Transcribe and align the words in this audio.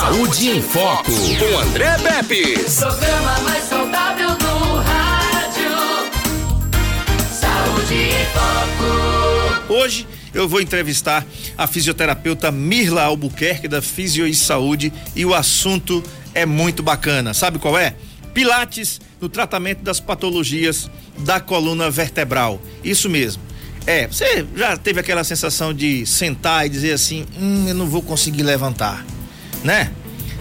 Saúde 0.00 0.48
em 0.48 0.62
Foco, 0.62 1.12
com 1.12 1.58
André 1.58 1.98
Pepe. 1.98 2.54
Programa 2.74 3.38
mais 3.40 3.64
saudável 3.64 4.30
do 4.30 4.76
rádio. 4.76 5.70
Saúde 7.30 7.94
em 7.94 8.24
Foco. 8.32 9.72
Hoje 9.74 10.06
eu 10.32 10.48
vou 10.48 10.62
entrevistar 10.62 11.26
a 11.56 11.66
fisioterapeuta 11.66 12.50
Mirla 12.50 13.02
Albuquerque 13.02 13.68
da 13.68 13.82
Fisio 13.82 14.26
e 14.26 14.34
Saúde 14.34 14.90
e 15.14 15.26
o 15.26 15.34
assunto 15.34 16.02
é 16.34 16.46
muito 16.46 16.82
bacana. 16.82 17.34
Sabe 17.34 17.58
qual 17.58 17.78
é? 17.78 17.94
Pilates 18.32 19.02
no 19.20 19.28
tratamento 19.28 19.82
das 19.82 20.00
patologias 20.00 20.90
da 21.18 21.40
coluna 21.40 21.90
vertebral. 21.90 22.58
Isso 22.82 23.10
mesmo. 23.10 23.42
É, 23.86 24.06
você 24.06 24.46
já 24.56 24.78
teve 24.78 24.98
aquela 24.98 25.24
sensação 25.24 25.74
de 25.74 26.06
sentar 26.06 26.64
e 26.64 26.70
dizer 26.70 26.92
assim, 26.92 27.26
hum, 27.38 27.66
eu 27.68 27.74
não 27.74 27.86
vou 27.86 28.00
conseguir 28.00 28.42
levantar, 28.42 29.04
né? 29.64 29.90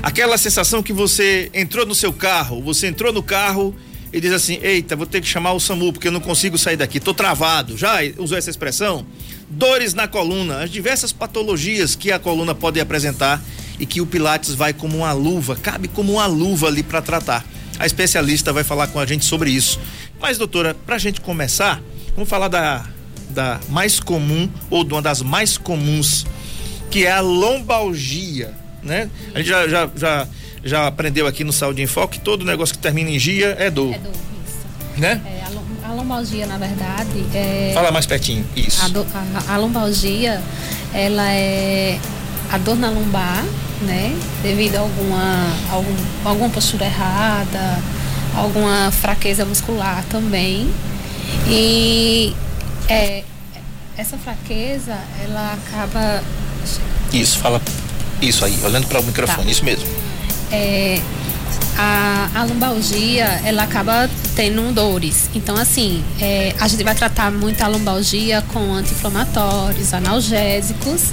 Aquela 0.01 0.37
sensação 0.37 0.81
que 0.81 0.93
você 0.93 1.49
entrou 1.53 1.85
no 1.85 1.93
seu 1.93 2.13
carro, 2.13 2.61
você 2.61 2.87
entrou 2.87 3.11
no 3.11 3.21
carro 3.21 3.75
e 4.11 4.19
diz 4.19 4.31
assim, 4.31 4.59
eita, 4.61 4.95
vou 4.95 5.05
ter 5.05 5.21
que 5.21 5.27
chamar 5.27 5.53
o 5.53 5.59
SAMU 5.59 5.91
porque 5.93 6.07
eu 6.07 6.11
não 6.11 6.21
consigo 6.21 6.57
sair 6.57 6.77
daqui, 6.77 6.99
tô 6.99 7.13
travado. 7.13 7.77
Já 7.77 7.97
usou 8.17 8.37
essa 8.37 8.49
expressão? 8.49 9.05
Dores 9.49 9.93
na 9.93 10.07
coluna, 10.07 10.63
as 10.63 10.69
diversas 10.69 11.11
patologias 11.11 11.95
que 11.95 12.11
a 12.11 12.19
coluna 12.19 12.55
pode 12.55 12.79
apresentar 12.79 13.41
e 13.77 13.85
que 13.85 14.01
o 14.01 14.05
Pilates 14.05 14.53
vai 14.53 14.73
como 14.73 14.97
uma 14.97 15.11
luva, 15.11 15.55
cabe 15.55 15.87
como 15.87 16.13
uma 16.13 16.25
luva 16.25 16.67
ali 16.67 16.81
para 16.81 17.01
tratar. 17.01 17.45
A 17.77 17.85
especialista 17.85 18.53
vai 18.53 18.63
falar 18.63 18.87
com 18.87 18.99
a 18.99 19.05
gente 19.05 19.25
sobre 19.25 19.51
isso. 19.51 19.79
Mas, 20.19 20.37
doutora, 20.37 20.73
pra 20.73 20.97
gente 20.97 21.21
começar, 21.21 21.81
vamos 22.15 22.29
falar 22.29 22.47
da 22.47 22.85
da 23.29 23.59
mais 23.69 23.99
comum 23.99 24.49
ou 24.69 24.83
de 24.83 24.93
uma 24.93 25.01
das 25.01 25.21
mais 25.21 25.57
comuns, 25.57 26.25
que 26.89 27.05
é 27.05 27.11
a 27.11 27.21
lombalgia, 27.21 28.57
né? 28.83 29.09
A 29.33 29.37
gente 29.39 29.47
já, 29.49 29.67
já, 29.67 29.89
já, 29.95 30.27
já 30.63 30.87
aprendeu 30.87 31.27
aqui 31.27 31.43
no 31.43 31.51
Saúde 31.53 31.81
em 31.81 31.87
Foco 31.87 32.13
que 32.13 32.19
todo 32.19 32.45
negócio 32.45 32.73
que 32.75 32.81
termina 32.81 33.09
em 33.09 33.19
gia 33.19 33.55
é 33.59 33.69
dor. 33.69 33.93
É 33.93 33.97
dor, 33.97 34.11
isso. 34.47 34.99
Né? 35.01 35.21
É, 35.25 35.45
a, 35.45 35.49
lom- 35.49 35.61
a 35.83 35.93
lombalgia, 35.93 36.45
na 36.47 36.57
verdade, 36.57 37.25
é. 37.33 37.71
Fala 37.73 37.91
mais 37.91 38.05
pertinho, 38.05 38.45
isso. 38.55 38.83
A, 38.83 38.87
do- 38.89 39.05
a- 39.13 39.53
a 39.53 39.57
lombalgia, 39.57 40.41
ela 40.93 41.31
é 41.31 41.99
a 42.51 42.57
dor 42.57 42.75
na 42.77 42.89
lombar, 42.89 43.43
né? 43.81 44.13
Devido 44.43 44.75
a 44.75 44.79
alguma, 44.79 45.47
algum, 45.71 45.95
alguma 46.25 46.49
postura 46.49 46.85
errada, 46.85 47.79
alguma 48.35 48.91
fraqueza 48.91 49.45
muscular 49.45 50.03
também. 50.09 50.69
E 51.47 52.33
é, 52.87 53.23
essa 53.97 54.17
fraqueza, 54.17 54.97
ela 55.23 55.53
acaba 55.53 56.21
Isso, 57.13 57.37
fala 57.37 57.61
isso 58.21 58.43
aí, 58.45 58.57
olhando 58.63 58.87
para 58.87 58.99
o 58.99 59.03
microfone, 59.03 59.45
Tá. 59.45 59.51
isso 59.51 59.63
mesmo. 59.65 59.85
é, 60.51 60.99
a, 61.77 62.29
a 62.35 62.43
lombalgia 62.43 63.39
ela 63.45 63.63
acaba 63.63 64.09
tendo 64.35 64.73
dores. 64.73 65.29
Então, 65.33 65.55
assim, 65.55 66.03
é, 66.19 66.53
a 66.59 66.67
gente 66.67 66.83
vai 66.83 66.93
tratar 66.95 67.31
muito 67.31 67.61
a 67.61 67.67
lombalgia 67.67 68.43
com 68.53 68.73
anti-inflamatórios, 68.73 69.93
analgésicos. 69.93 71.03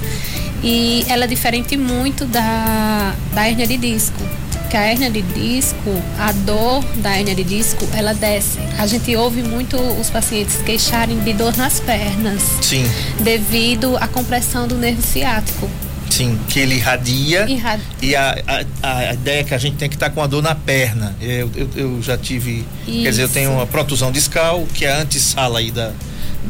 E 0.63 1.05
ela 1.07 1.23
é 1.25 1.27
diferente 1.27 1.77
muito 1.77 2.25
da, 2.25 3.13
da 3.33 3.47
hérnia 3.47 3.67
de 3.67 3.77
disco. 3.77 4.17
Porque 4.61 4.75
a 4.75 4.81
hérnia 4.81 5.09
de 5.09 5.21
disco, 5.21 6.01
a 6.19 6.33
dor 6.33 6.83
da 6.95 7.15
hérnia 7.17 7.33
de 7.35 7.43
disco, 7.45 7.87
ela 7.93 8.13
desce. 8.13 8.57
A 8.77 8.85
gente 8.85 9.15
ouve 9.15 9.41
muito 9.43 9.77
os 9.77 10.09
pacientes 10.09 10.57
queixarem 10.65 11.17
de 11.19 11.31
dor 11.31 11.55
nas 11.55 11.79
pernas, 11.79 12.41
Sim, 12.61 12.83
devido 13.21 13.95
à 13.97 14.07
compressão 14.09 14.67
do 14.67 14.75
nervo 14.75 15.01
ciático. 15.01 15.69
Sim, 16.09 16.37
que 16.49 16.59
ele 16.59 16.75
irradia 16.75 17.45
Irra- 17.49 17.79
e 18.01 18.15
a, 18.15 18.37
a, 18.81 18.97
a 19.09 19.13
ideia 19.13 19.41
é 19.41 19.43
que 19.43 19.53
a 19.53 19.57
gente 19.57 19.75
tem 19.77 19.89
que 19.89 19.95
estar 19.95 20.09
com 20.09 20.21
a 20.21 20.27
dor 20.27 20.41
na 20.41 20.55
perna. 20.55 21.15
Eu, 21.21 21.49
eu, 21.55 21.69
eu 21.75 22.01
já 22.01 22.17
tive, 22.17 22.65
quer 22.85 23.09
dizer, 23.09 23.21
eu 23.23 23.25
Isso. 23.25 23.33
tenho 23.33 23.51
uma 23.51 23.67
protusão 23.67 24.11
discal, 24.11 24.65
que 24.73 24.85
é 24.85 24.91
a 24.93 25.01
antessala 25.01 25.59
aí 25.59 25.71
da, 25.71 25.91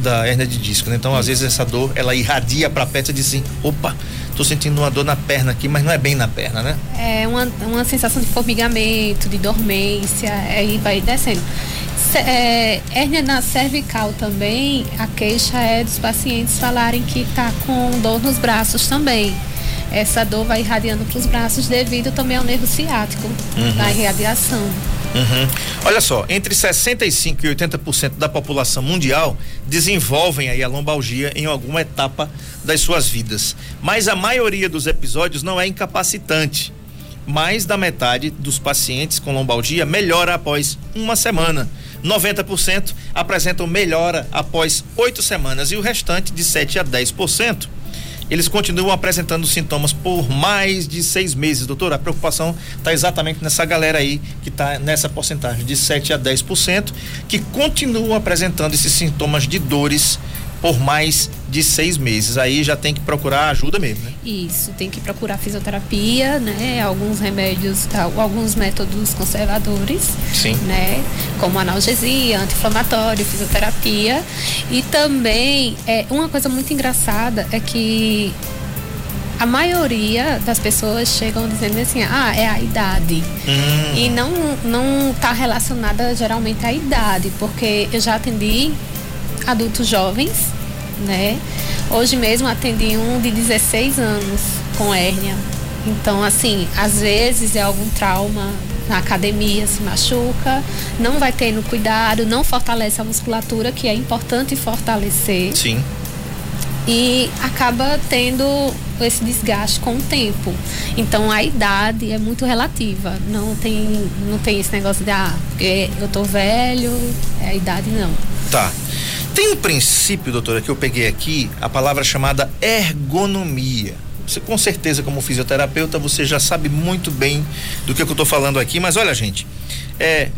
da 0.01 0.27
hernia 0.27 0.45
de 0.47 0.57
disco, 0.57 0.89
né? 0.89 0.95
Então, 0.95 1.15
às 1.15 1.27
vezes, 1.27 1.43
essa 1.43 1.65
dor, 1.65 1.91
ela 1.95 2.13
irradia 2.15 2.69
pra 2.69 2.85
perna 2.85 3.09
e 3.09 3.13
diz 3.13 3.27
assim, 3.27 3.43
opa, 3.63 3.95
tô 4.35 4.43
sentindo 4.43 4.79
uma 4.79 4.91
dor 4.91 5.03
na 5.03 5.15
perna 5.15 5.51
aqui, 5.51 5.67
mas 5.67 5.83
não 5.83 5.91
é 5.91 5.97
bem 5.97 6.13
na 6.15 6.27
perna, 6.27 6.61
né? 6.61 6.77
É 6.99 7.27
uma, 7.27 7.45
uma 7.65 7.83
sensação 7.83 8.21
de 8.21 8.27
formigamento, 8.27 9.27
de 9.27 9.37
dormência, 9.37 10.31
aí 10.33 10.77
vai 10.77 11.01
descendo. 11.01 11.41
É, 12.15 12.81
hérnia 12.91 13.21
na 13.21 13.41
cervical 13.41 14.13
também, 14.17 14.85
a 14.97 15.07
queixa 15.07 15.57
é 15.57 15.83
dos 15.83 15.99
pacientes 15.99 16.57
falarem 16.57 17.03
que 17.03 17.25
tá 17.35 17.51
com 17.65 17.99
dor 17.99 18.21
nos 18.21 18.37
braços 18.37 18.87
também. 18.87 19.35
Essa 19.91 20.23
dor 20.23 20.45
vai 20.45 20.61
irradiando 20.61 21.05
para 21.05 21.19
os 21.19 21.25
braços 21.25 21.67
devido 21.67 22.11
também 22.11 22.37
ao 22.37 22.43
nervo 22.43 22.67
ciático, 22.67 23.29
da 23.77 23.91
irradiação. 23.91 24.61
Uhum. 25.15 25.47
Olha 25.85 26.01
só, 26.01 26.25
entre 26.27 26.53
65% 26.53 27.43
e 27.43 27.55
80% 27.55 28.17
da 28.17 28.27
população 28.27 28.83
mundial 28.83 29.37
desenvolvem 29.65 30.49
aí 30.49 30.61
a 30.61 30.67
lombalgia 30.67 31.31
em 31.35 31.45
alguma 31.45 31.81
etapa 31.81 32.29
das 32.63 32.81
suas 32.81 33.07
vidas. 33.07 33.55
Mas 33.81 34.07
a 34.07 34.15
maioria 34.15 34.67
dos 34.67 34.85
episódios 34.85 35.43
não 35.43 35.59
é 35.59 35.65
incapacitante. 35.65 36.73
Mais 37.25 37.65
da 37.65 37.77
metade 37.77 38.29
dos 38.29 38.59
pacientes 38.59 39.19
com 39.19 39.33
lombalgia 39.33 39.85
melhora 39.85 40.35
após 40.35 40.77
uma 40.95 41.15
semana. 41.15 41.69
90% 42.03 42.93
apresentam 43.13 43.67
melhora 43.67 44.27
após 44.31 44.83
oito 44.95 45.21
semanas 45.21 45.71
e 45.71 45.75
o 45.75 45.81
restante, 45.81 46.31
de 46.31 46.43
7 46.43 46.79
a 46.79 46.83
10%, 46.83 47.67
eles 48.29 48.47
continuam 48.47 48.91
apresentando 48.91 49.47
sintomas 49.47 49.93
por 49.93 50.29
mais 50.29 50.87
de 50.87 51.01
seis 51.01 51.33
meses, 51.33 51.65
doutor. 51.65 51.93
A 51.93 51.97
preocupação 51.97 52.55
está 52.75 52.91
exatamente 52.91 53.41
nessa 53.41 53.63
galera 53.63 53.99
aí 53.99 54.19
que 54.43 54.49
está 54.49 54.77
nessa 54.79 55.07
porcentagem 55.07 55.63
de 55.63 55.77
7 55.77 56.13
a 56.13 56.19
10%, 56.19 56.91
que 57.27 57.39
continuam 57.39 58.13
apresentando 58.13 58.73
esses 58.73 58.91
sintomas 58.91 59.47
de 59.47 59.59
dores 59.59 60.19
por 60.61 60.79
mais 60.79 61.29
de 61.49 61.63
seis 61.63 61.97
meses. 61.97 62.37
Aí 62.37 62.63
já 62.63 62.75
tem 62.75 62.93
que 62.93 62.99
procurar 62.99 63.49
ajuda 63.49 63.79
mesmo, 63.79 64.03
né? 64.03 64.11
Isso, 64.25 64.71
tem 64.77 64.89
que 64.89 64.99
procurar 64.99 65.37
fisioterapia, 65.37 66.39
né? 66.39 66.81
Alguns 66.81 67.19
remédios, 67.19 67.85
tá, 67.85 68.03
alguns 68.03 68.55
métodos 68.55 69.13
conservadores. 69.13 70.09
Sim. 70.33 70.55
Né? 70.65 71.03
Como 71.39 71.57
analgesia, 71.59 72.39
anti-inflamatório, 72.39 73.23
fisioterapia. 73.25 74.23
E 74.71 74.81
também, 74.83 75.75
é, 75.87 76.05
uma 76.09 76.27
coisa 76.27 76.49
muito 76.49 76.73
engraçada 76.73 77.47
é 77.51 77.59
que 77.59 78.33
a 79.39 79.45
maioria 79.45 80.39
das 80.45 80.57
pessoas 80.57 81.09
chegam 81.09 81.47
dizendo 81.47 81.79
assim, 81.79 82.01
ah, 82.03 82.35
é 82.35 82.47
a 82.47 82.59
idade. 82.59 83.23
Hum, 83.47 83.95
E 83.95 84.09
não 84.09 84.31
não 84.63 85.11
está 85.11 85.31
relacionada 85.31 86.15
geralmente 86.15 86.65
à 86.65 86.73
idade, 86.73 87.31
porque 87.37 87.87
eu 87.93 88.01
já 88.01 88.15
atendi 88.15 88.71
adultos 89.47 89.87
jovens, 89.87 90.47
né? 91.05 91.39
Hoje 91.89 92.17
mesmo 92.17 92.47
atendi 92.47 92.97
um 92.97 93.21
de 93.21 93.31
16 93.31 93.97
anos 93.97 94.41
com 94.77 94.93
hérnia. 94.93 95.35
Então, 95.87 96.21
assim, 96.21 96.67
às 96.75 96.99
vezes 96.99 97.55
é 97.55 97.61
algum 97.61 97.87
trauma 97.91 98.51
na 98.89 98.97
academia, 98.97 99.65
se 99.67 99.81
machuca, 99.81 100.63
não 100.99 101.19
vai 101.19 101.31
tendo 101.31 101.67
cuidado, 101.69 102.25
não 102.25 102.43
fortalece 102.43 102.99
a 102.99 103.03
musculatura, 103.03 103.71
que 103.71 103.87
é 103.87 103.93
importante 103.93 104.55
fortalecer 104.55 105.55
sim. 105.55 105.81
e 106.87 107.29
acaba 107.41 107.99
tendo 108.09 108.43
esse 109.01 109.23
desgaste 109.23 109.79
com 109.79 109.95
o 109.95 110.01
tempo. 110.01 110.53
Então 110.95 111.31
a 111.31 111.43
idade 111.43 112.11
é 112.11 112.17
muito 112.17 112.45
relativa. 112.45 113.17
Não 113.29 113.55
tem, 113.55 114.09
não 114.27 114.37
tem 114.39 114.59
esse 114.59 114.71
negócio 114.71 115.05
de 115.05 115.11
ah, 115.11 115.33
eu 115.99 116.07
tô 116.07 116.23
velho, 116.23 116.91
é 117.41 117.49
a 117.49 117.53
idade 117.53 117.89
não. 117.89 118.11
Tá. 118.49 118.71
Tem 119.37 119.49
um 119.51 119.55
princípio, 119.55 120.31
doutora, 120.31 120.61
que 120.61 120.69
eu 120.69 120.75
peguei 120.75 121.05
aqui, 121.05 121.47
a 121.61 121.69
palavra 121.69 122.03
chamada 122.03 122.51
ergonomia. 122.59 123.93
Você 124.25 124.39
com 124.39 124.57
certeza, 124.57 125.03
como 125.03 125.21
fisioterapeuta, 125.21 125.99
você 125.99 126.25
já 126.25 126.39
sabe 126.39 126.69
muito 126.69 127.11
bem 127.11 127.45
do 127.85 127.93
que, 127.93 128.01
eu 128.01 128.07
estou 128.07 128.25
falando 128.25 128.57
aqui, 128.57 128.79
mas 128.79 128.97
olha, 128.97 129.13
gente, 129.13 129.45
é, 129.99 130.31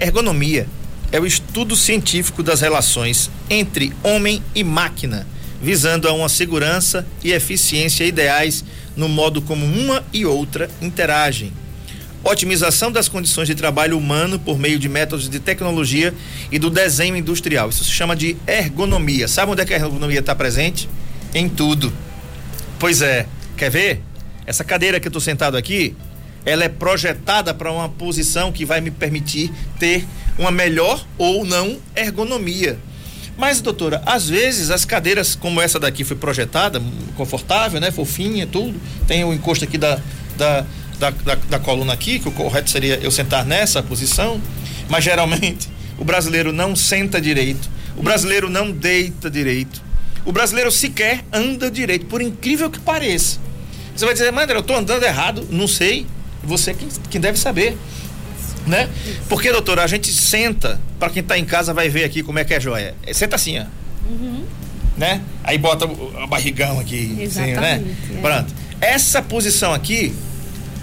ergonomia 0.00 0.66
é 1.12 1.20
o 1.20 1.26
estudo 1.26 1.76
científico 1.76 2.42
das 2.42 2.60
relações 2.60 3.30
entre 3.48 3.92
homem 4.02 4.42
e 4.52 4.64
máquina, 4.64 5.28
visando 5.62 6.08
a 6.08 6.12
uma 6.12 6.28
segurança 6.28 7.06
e 7.22 7.30
eficiência 7.30 8.02
ideais 8.02 8.64
no 8.96 9.08
modo 9.08 9.40
como 9.40 9.64
uma 9.64 10.02
e 10.12 10.26
outra 10.26 10.68
interagem 10.82 11.52
otimização 12.22 12.92
das 12.92 13.08
condições 13.08 13.46
de 13.48 13.54
trabalho 13.54 13.96
humano 13.96 14.38
por 14.38 14.58
meio 14.58 14.78
de 14.78 14.88
métodos 14.88 15.28
de 15.28 15.40
tecnologia 15.40 16.14
e 16.50 16.58
do 16.58 16.70
desenho 16.70 17.16
industrial. 17.16 17.70
Isso 17.70 17.84
se 17.84 17.90
chama 17.90 18.14
de 18.14 18.36
ergonomia. 18.46 19.26
Sabe 19.26 19.52
onde 19.52 19.62
é 19.62 19.64
que 19.64 19.74
a 19.74 19.76
ergonomia 19.76 20.20
está 20.20 20.34
presente? 20.34 20.88
Em 21.34 21.48
tudo. 21.48 21.92
Pois 22.78 23.02
é. 23.02 23.26
Quer 23.56 23.70
ver? 23.70 24.02
Essa 24.46 24.64
cadeira 24.64 24.98
que 24.98 25.06
eu 25.06 25.10
estou 25.10 25.20
sentado 25.20 25.56
aqui, 25.56 25.94
ela 26.44 26.64
é 26.64 26.68
projetada 26.68 27.52
para 27.54 27.70
uma 27.70 27.88
posição 27.88 28.50
que 28.50 28.64
vai 28.64 28.80
me 28.80 28.90
permitir 28.90 29.52
ter 29.78 30.06
uma 30.38 30.50
melhor 30.50 31.04
ou 31.18 31.44
não 31.44 31.78
ergonomia. 31.94 32.78
Mas, 33.36 33.60
doutora, 33.60 34.02
às 34.04 34.28
vezes 34.28 34.70
as 34.70 34.84
cadeiras 34.84 35.34
como 35.34 35.60
essa 35.60 35.78
daqui 35.78 36.04
foi 36.04 36.16
projetada, 36.16 36.82
confortável, 37.16 37.80
né? 37.80 37.90
Fofinha, 37.90 38.46
tudo. 38.46 38.78
Tem 39.06 39.24
o 39.24 39.32
encosto 39.32 39.64
aqui 39.64 39.78
da, 39.78 39.98
da, 40.36 40.66
da, 41.00 41.10
da, 41.10 41.34
da 41.34 41.58
coluna 41.58 41.94
aqui, 41.94 42.18
que 42.18 42.28
o 42.28 42.32
correto 42.32 42.70
seria 42.70 42.96
eu 43.02 43.10
sentar 43.10 43.44
nessa 43.44 43.82
posição, 43.82 44.40
mas 44.88 45.02
geralmente 45.02 45.68
o 45.98 46.04
brasileiro 46.04 46.52
não 46.52 46.76
senta 46.76 47.20
direito, 47.20 47.68
o 47.96 48.02
brasileiro 48.02 48.48
não 48.48 48.70
deita 48.70 49.30
direito, 49.30 49.82
o 50.24 50.30
brasileiro 50.30 50.70
sequer 50.70 51.24
anda 51.32 51.70
direito, 51.70 52.06
por 52.06 52.20
incrível 52.20 52.70
que 52.70 52.78
pareça. 52.78 53.38
Você 53.96 54.04
vai 54.04 54.14
dizer, 54.14 54.30
Mandra, 54.30 54.56
eu 54.56 54.60
estou 54.60 54.76
andando 54.76 55.02
errado, 55.02 55.48
não 55.50 55.66
sei, 55.66 56.06
você 56.44 56.74
quem, 56.74 56.88
quem 57.10 57.20
deve 57.20 57.38
saber. 57.38 57.76
Né? 58.66 58.88
Porque, 59.28 59.50
doutora, 59.50 59.82
a 59.82 59.86
gente 59.86 60.12
senta, 60.12 60.78
para 60.98 61.08
quem 61.08 61.22
está 61.22 61.38
em 61.38 61.46
casa 61.46 61.72
vai 61.72 61.88
ver 61.88 62.04
aqui 62.04 62.22
como 62.22 62.38
é 62.38 62.44
que 62.44 62.52
é 62.52 62.60
joia. 62.60 62.94
É, 63.04 63.12
senta 63.14 63.36
assim, 63.36 63.58
ó. 63.58 63.64
Uhum. 64.06 64.44
Né? 64.98 65.22
Aí 65.42 65.56
bota 65.56 65.86
o, 65.86 66.22
o 66.24 66.26
barrigão 66.26 66.78
aqui. 66.78 67.24
Assim, 67.24 67.40
né? 67.40 67.50
Exatamente, 67.52 67.96
é. 68.16 68.20
Pronto. 68.20 68.54
Essa 68.80 69.22
posição 69.22 69.72
aqui, 69.72 70.14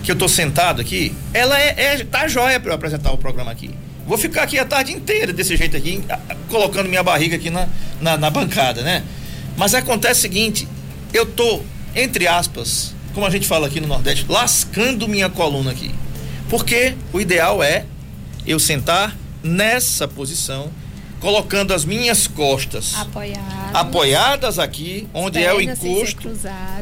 que 0.07 0.12
eu 0.13 0.15
tô 0.15 0.30
sentado 0.30 0.80
aqui, 0.80 1.13
ela 1.33 1.59
é, 1.59 1.75
é 1.77 2.06
tá 2.06 2.30
joia 2.30 2.62
para 2.62 2.71
eu 2.71 2.75
apresentar 2.75 3.12
o 3.12 3.18
programa 3.18 3.51
aqui. 3.51 3.71
Vou 4.06 4.18
ficar 4.18 4.44
aqui 4.44 4.57
a 4.57 4.63
tarde 4.63 4.94
inteira 4.94 5.33
desse 5.33 5.57
jeito 5.57 5.75
aqui, 5.75 6.01
colocando 6.48 6.88
minha 6.88 7.04
barriga 7.04 7.36
aqui 7.36 7.50
na, 7.50 7.68
na, 8.00 8.15
na 8.15 8.30
bancada, 8.30 8.81
né? 8.83 9.04
Mas 9.57 9.75
acontece 9.75 10.19
o 10.19 10.21
seguinte, 10.21 10.65
eu 11.13 11.25
tô, 11.25 11.62
entre 11.94 12.25
aspas, 12.25 12.95
como 13.13 13.25
a 13.25 13.30
gente 13.30 13.45
fala 13.45 13.68
aqui 13.68 13.81
no 13.81 13.88
Nordeste, 13.88 14.25
lascando 14.30 15.09
minha 15.09 15.30
coluna 15.30 15.71
aqui. 15.71 15.94
Porque 16.50 16.95
o 17.12 17.19
ideal 17.19 17.62
é 17.62 17.83
eu 18.45 18.60
sentar 18.60 19.13
nessa 19.44 20.07
posição, 20.07 20.71
colocando 21.19 21.74
as 21.74 21.83
minhas 21.83 22.27
costas 22.27 22.95
Apoiado. 22.95 23.75
apoiadas 23.75 24.57
aqui, 24.57 25.06
onde 25.13 25.44
é 25.44 25.53
o 25.53 25.60
encosto 25.60 26.31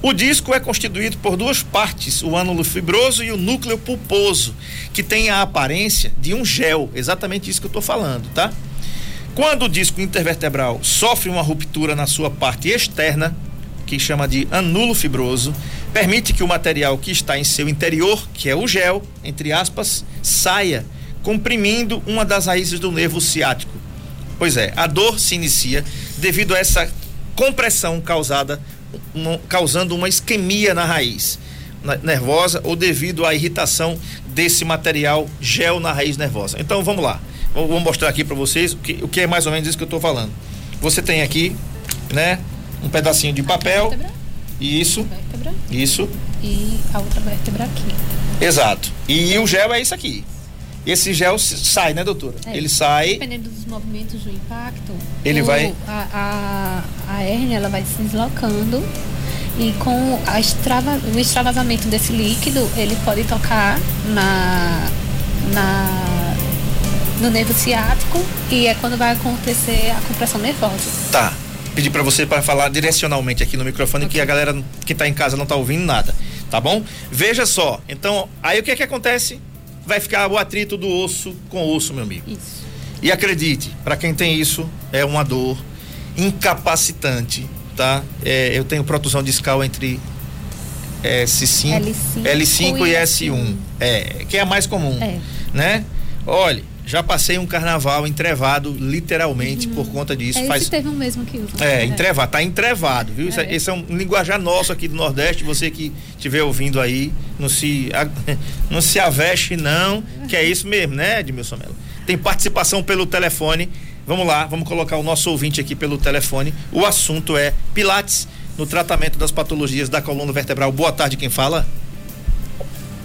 O 0.03 0.15
disco 0.15 0.55
é 0.55 0.59
constituído 0.59 1.19
por 1.19 1.37
duas 1.37 1.63
partes, 1.63 2.23
o 2.23 2.35
ânulo 2.35 2.65
fibroso 2.65 3.23
e 3.23 3.31
o 3.31 3.37
núcleo 3.37 3.77
pulposo, 3.77 4.55
que 4.95 5.03
tem 5.03 5.29
a 5.29 5.43
aparência 5.43 6.11
de 6.19 6.33
um 6.33 6.43
gel, 6.43 6.89
exatamente 6.95 7.51
isso 7.51 7.61
que 7.61 7.67
eu 7.67 7.69
estou 7.69 7.83
falando, 7.83 8.27
tá? 8.33 8.51
Quando 9.35 9.67
o 9.67 9.69
disco 9.69 10.01
intervertebral 10.01 10.81
sofre 10.83 11.29
uma 11.29 11.43
ruptura 11.43 11.95
na 11.95 12.07
sua 12.07 12.31
parte 12.31 12.69
externa, 12.69 13.37
que 13.87 13.99
chama 13.99 14.27
de 14.27 14.49
anulo 14.51 14.95
fibroso, 14.95 15.53
permite 15.93 16.33
que 16.33 16.43
o 16.43 16.49
material 16.49 16.97
que 16.99 17.11
está 17.11 17.39
em 17.39 17.45
seu 17.45 17.69
interior, 17.69 18.29
que 18.33 18.49
é 18.49 18.55
o 18.55 18.67
gel, 18.67 19.03
entre 19.25 19.53
aspas, 19.53 20.05
saia, 20.23 20.85
comprimindo 21.23 22.03
uma 22.07 22.25
das 22.25 22.47
raízes 22.47 22.81
do 22.81 22.91
nervo 22.91 23.21
ciático. 23.21 23.73
Pois 24.39 24.57
é, 24.57 24.73
a 24.77 24.87
dor 24.87 25.19
se 25.19 25.35
inicia 25.35 25.85
devido 26.17 26.55
a 26.55 26.59
essa 26.59 26.91
compressão 27.35 28.01
causada 28.01 28.61
causando 29.49 29.95
uma 29.95 30.09
isquemia 30.09 30.75
na 30.75 30.85
raiz 30.85 31.39
nervosa 32.03 32.61
ou 32.65 32.77
devido 32.77 33.25
à 33.25 33.35
irritação 33.35 33.99
desse 34.27 34.65
material 34.65 35.29
gel 35.41 35.81
na 35.81 35.93
raiz 35.93 36.17
nervosa. 36.17 36.59
Então 36.61 36.83
vamos 36.83 37.03
lá, 37.03 37.21
vou 37.55 37.81
mostrar 37.81 38.09
aqui 38.09 38.25
para 38.25 38.35
vocês 38.37 38.73
o 38.73 38.77
que, 38.79 38.99
o 39.03 39.09
que 39.09 39.21
é 39.21 39.27
mais 39.27 39.47
ou 39.47 39.53
menos 39.53 39.69
isso 39.69 39.79
que 39.79 39.85
eu 39.85 39.87
estou 39.87 40.01
falando. 40.01 40.31
Você 40.81 41.03
tem 41.03 41.23
aqui, 41.23 41.57
né, 42.13 42.39
um 42.83 42.89
pedacinho 42.89 43.33
de 43.33 43.43
papel. 43.43 43.95
Isso. 44.61 45.07
Isso. 45.71 46.09
E 46.43 46.79
a 46.93 46.99
outra 46.99 47.21
vértebra 47.21 47.65
aqui. 47.65 47.95
Exato. 48.41 48.91
E 49.09 49.39
o 49.39 49.47
gel 49.47 49.73
é 49.73 49.81
isso 49.81 49.95
aqui. 49.95 50.25
Esse 50.87 51.13
gel 51.13 51.39
sai, 51.39 51.93
né, 51.93 52.03
doutora? 52.03 52.37
É, 52.47 52.57
ele 52.57 52.69
sai. 52.69 53.15
Dependendo 53.15 53.49
dos 53.49 53.67
movimentos 53.67 54.23
do 54.23 54.31
impacto, 54.31 54.93
ele 55.25 55.43
o, 55.43 55.45
vai. 55.45 55.75
A, 55.87 56.83
a, 57.09 57.15
a 57.17 57.23
hérnia 57.23 57.57
ela 57.59 57.69
vai 57.69 57.85
se 57.85 58.03
deslocando 58.03 58.83
e 59.59 59.73
com 59.79 60.19
a 60.27 60.41
extrava, 60.41 60.99
o 61.15 61.19
extravasamento 61.19 61.87
desse 61.89 62.13
líquido, 62.13 62.67
ele 62.77 62.97
pode 63.05 63.25
tocar 63.25 63.79
na, 64.07 64.89
na, 65.53 66.35
no 67.21 67.31
nervo 67.31 67.53
ciático 67.53 68.25
e 68.51 68.67
é 68.67 68.75
quando 68.75 68.97
vai 68.97 69.13
acontecer 69.13 69.91
a 69.91 70.01
compressão 70.09 70.41
nervosa. 70.41 70.91
Tá. 71.13 71.33
Pedir 71.75 71.91
para 71.91 72.03
você 72.03 72.27
para 72.27 72.43
falar 72.43 72.69
direcionalmente 72.69 73.43
aqui 73.43 73.57
no 73.57 73.65
microfone 73.65 74.07
okay. 74.07 74.19
que 74.19 74.21
a 74.21 74.25
galera 74.25 74.61
que 74.85 74.93
está 74.93 75.07
em 75.07 75.15
casa 75.15 75.37
não 75.37 75.45
está 75.45 75.55
ouvindo 75.55 75.85
nada, 75.85 76.15
tá 76.51 76.61
bom? 76.61 76.83
Veja 77.11 77.47
só. 77.47 77.81
Então, 77.89 78.29
aí 78.43 78.59
o 78.61 78.63
que 78.63 78.71
é 78.71 78.77
que 78.77 78.83
acontece? 78.83 79.41
vai 79.91 79.99
ficar 79.99 80.31
o 80.31 80.39
atrito 80.39 80.77
do 80.77 80.89
osso 80.89 81.35
com 81.49 81.75
osso, 81.75 81.93
meu 81.93 82.05
amigo. 82.05 82.23
Isso. 82.31 82.65
E 83.03 83.11
acredite, 83.11 83.75
para 83.83 83.97
quem 83.97 84.15
tem 84.15 84.39
isso, 84.39 84.69
é 84.93 85.05
uma 85.05 85.25
dor 85.25 85.59
incapacitante, 86.17 87.47
tá? 87.77 88.03
É, 88.25 88.57
eu 88.57 88.65
tenho 88.65 88.85
protusão 88.85 89.23
discal 89.23 89.65
entre 89.65 89.99
S5, 91.03 91.81
L5, 91.81 92.23
L5 92.23 92.87
e 92.87 92.93
S1. 92.95 93.57
É, 93.81 94.25
que 94.29 94.37
é 94.37 94.41
a 94.41 94.47
mais 94.47 94.67
comum, 94.67 94.97
é. 95.03 95.19
né? 95.53 95.85
Olha, 96.27 96.63
já 96.85 97.03
passei 97.03 97.39
um 97.39 97.47
carnaval 97.47 98.07
entrevado, 98.07 98.75
literalmente, 98.79 99.69
uhum. 99.69 99.75
por 99.75 99.89
conta 99.89 100.17
disso. 100.17 100.39
É, 100.39 100.47
Faz... 100.47 100.69
teve 100.69 100.89
um 100.89 100.93
mesmo 100.93 101.25
que 101.25 101.39
usa. 101.39 101.65
É, 101.65 101.85
entrevado, 101.85 102.33
tá 102.33 102.43
entrevado, 102.43 103.13
viu? 103.13 103.29
É. 103.37 103.55
Esse 103.55 103.71
é 103.71 103.73
um 103.73 103.85
linguajar 103.89 104.41
nosso 104.41 104.73
aqui 104.73 104.89
do 104.89 104.95
Nordeste. 104.95 105.45
Você 105.45 105.71
que 105.71 105.93
estiver 106.11 106.43
ouvindo 106.43 106.81
aí, 106.81 107.13
não 107.39 107.49
se, 107.49 107.91
não 108.71 108.81
se 108.81 108.99
aveste, 108.99 109.57
não, 109.57 110.03
que 110.29 110.35
é 110.35 110.45
isso 110.45 110.67
mesmo, 110.67 110.95
né, 110.95 111.21
Edmilson 111.21 111.57
Mello? 111.57 111.77
Tem 112.07 112.19
participação 112.19 112.83
pelo 112.83 113.07
telefone. 113.07 113.71
Vamos 114.07 114.27
lá, 114.27 114.47
vamos 114.47 114.67
colocar 114.67 114.97
o 114.97 115.03
nosso 115.03 115.31
ouvinte 115.31 115.61
aqui 115.61 115.77
pelo 115.77 115.97
telefone. 115.97 116.53
O 116.73 116.85
assunto 116.85 117.37
é 117.37 117.55
Pilates 117.73 118.27
no 118.59 118.67
tratamento 118.67 119.19
das 119.19 119.31
patologias 119.31 119.89
da 119.89 120.03
coluna 120.03 120.33
vertebral. 120.33 120.73
Boa 120.73 120.91
tarde, 120.91 121.17
quem 121.17 121.31
fala? 121.31 121.67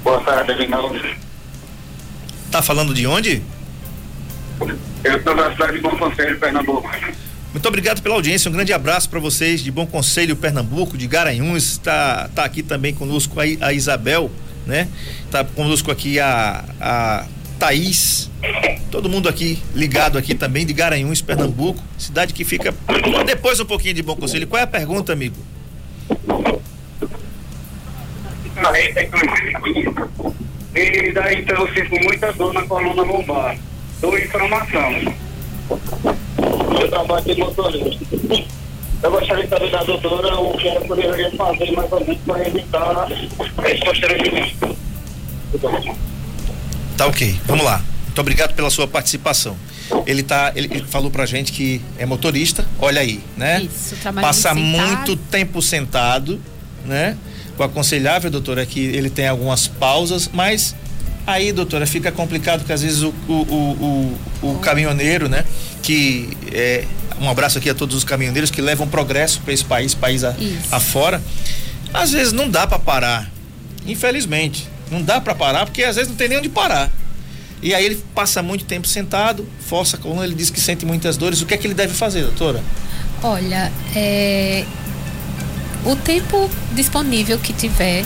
Boa 0.04 0.20
tarde, 0.22 0.52
Aguinaldo. 0.52 1.00
Tá 2.52 2.62
falando 2.62 2.94
de 2.94 3.06
onde? 3.06 3.42
Eu 5.04 5.18
estou 5.18 5.36
na 5.36 5.52
cidade 5.52 5.74
de 5.74 5.82
Bom 5.82 5.98
Conselho, 5.98 6.40
Pernambuco. 6.40 6.90
Muito 7.52 7.68
obrigado 7.68 8.02
pela 8.02 8.16
audiência, 8.16 8.50
um 8.50 8.54
grande 8.54 8.74
abraço 8.74 9.10
para 9.10 9.20
vocês 9.20 9.62
de 9.62 9.72
Bom 9.72 9.86
Conselho, 9.86 10.36
Pernambuco, 10.36 10.98
de 10.98 11.08
Garanhuns, 11.08 11.72
está 11.72 12.30
tá 12.36 12.44
aqui 12.44 12.62
também 12.62 12.94
conosco 12.94 13.40
a, 13.40 13.44
a 13.68 13.72
Isabel, 13.72 14.30
né? 14.68 14.90
Tá 15.32 15.44
conosco 15.44 15.90
aqui 15.90 16.20
a, 16.20 16.66
a 16.82 17.26
Thaís, 17.58 18.30
todo 18.92 19.08
mundo 19.08 19.30
aqui 19.30 19.62
ligado 19.74 20.18
aqui 20.18 20.36
também 20.36 20.66
de 20.66 20.74
Garanhuns, 20.74 21.22
Pernambuco, 21.22 21.82
cidade 21.98 22.34
que 22.34 22.44
fica 22.44 22.74
depois 23.26 23.58
um 23.60 23.66
pouquinho 23.66 23.94
de 23.94 24.04
Bom 24.04 24.18
Conselho. 24.18 24.48
Qual 24.48 24.60
é 24.60 24.64
a 24.64 24.68
pergunta, 24.68 25.14
amigo? 25.14 25.38
E 30.76 31.12
daí 31.14 31.42
então 31.42 31.56
eu 31.56 31.74
sinto 31.74 32.04
muita 32.04 32.34
dor 32.34 32.54
na 32.54 32.64
coluna 32.64 33.04
lombar 33.04 33.58
dou 34.02 34.18
informação. 34.18 34.92
Eu 36.80 36.90
trabalho 36.90 37.26
de 37.26 37.36
motorista. 37.40 38.06
Eu 39.04 39.12
gostaria 39.12 39.44
de 39.44 39.50
saber 39.50 39.72
da 39.72 39.84
doutora 39.84 40.40
o 40.40 40.58
que 40.58 40.68
ela 40.68 40.82
poderia 40.82 41.32
fazer 41.32 41.72
mais 41.72 41.92
ou 41.92 42.00
menos 42.02 42.18
para 42.26 42.48
evitar 42.48 43.12
esse 43.12 43.86
constrangimento. 43.86 44.78
Tá 46.98 47.08
ok, 47.08 47.40
vamos 47.46 47.66
lá. 47.66 47.84
Muito 48.06 48.22
obrigado 48.22 48.54
pela 48.54 48.70
sua 48.70 48.88
participação. 48.88 49.58
Ele 50.08 50.24
tá, 50.24 50.52
ele, 50.56 50.68
ele 50.72 50.88
falou 50.88 51.12
pra 51.12 51.26
gente 51.26 51.52
que 51.52 51.82
é 51.98 52.06
motorista, 52.06 52.66
olha 52.80 53.02
aí, 53.02 53.22
né? 53.38 53.62
Isso, 53.62 53.96
trabalha 53.98 54.26
Passa 54.28 54.54
muito 54.54 54.72
sentado. 54.72 54.96
muito 54.96 55.16
tempo 55.18 55.62
sentado, 55.62 56.42
né? 56.86 57.18
O 57.58 57.64
aconselhável, 57.64 58.32
doutora, 58.32 58.64
é 58.64 58.66
que 58.66 58.80
ele 58.80 59.10
tem 59.10 59.28
algumas 59.28 59.68
pausas, 59.68 60.30
mas 60.34 60.76
aí, 61.26 61.52
doutora, 61.52 61.86
fica 61.86 62.12
complicado 62.12 62.64
que 62.66 62.72
às 62.74 62.82
vezes 62.82 63.02
o, 63.02 63.14
o, 63.28 64.18
o, 64.42 64.50
o, 64.52 64.60
caminhoneiro, 64.60 65.28
né? 65.28 65.44
Que 65.82 66.30
é, 66.52 66.86
um 67.20 67.30
abraço 67.30 67.58
aqui 67.58 67.70
a 67.70 67.76
todos 67.76 67.96
os 67.96 68.04
caminhoneiros 68.04 68.52
que 68.52 68.62
levam 68.62 68.88
progresso 68.88 69.42
para 69.42 69.54
esse 69.54 69.64
país, 69.66 69.94
país 69.94 70.24
a- 70.24 70.36
afora. 70.72 71.22
Às 71.94 72.12
vezes 72.12 72.34
não 72.34 72.50
dá 72.50 72.68
para 72.68 72.80
parar, 72.80 73.32
infelizmente. 73.86 74.68
Não 74.92 75.02
dá 75.02 75.20
para 75.20 75.34
parar 75.34 75.66
porque 75.66 75.84
às 75.84 75.96
vezes 75.96 76.10
não 76.10 76.16
tem 76.18 76.28
nem 76.30 76.38
onde 76.38 76.50
parar. 76.50 76.92
E 77.62 77.74
aí 77.74 77.86
ele 77.86 78.04
passa 78.14 78.44
muito 78.44 78.66
tempo 78.66 78.88
sentado, 78.88 79.48
força 79.68 79.98
a 79.98 80.00
coluna, 80.00 80.24
ele 80.26 80.36
diz 80.36 80.50
que 80.50 80.60
sente 80.60 80.86
muitas 80.86 81.18
dores. 81.18 81.42
O 81.42 81.46
que 81.46 81.54
é 81.54 81.58
que 81.58 81.66
ele 81.66 81.74
deve 81.74 81.94
fazer, 81.94 82.22
doutora? 82.24 82.62
Olha, 83.24 83.72
é, 83.96 84.66
o 85.86 85.96
tempo 85.96 86.50
disponível 86.74 87.40
que 87.40 87.54
tiver, 87.54 88.06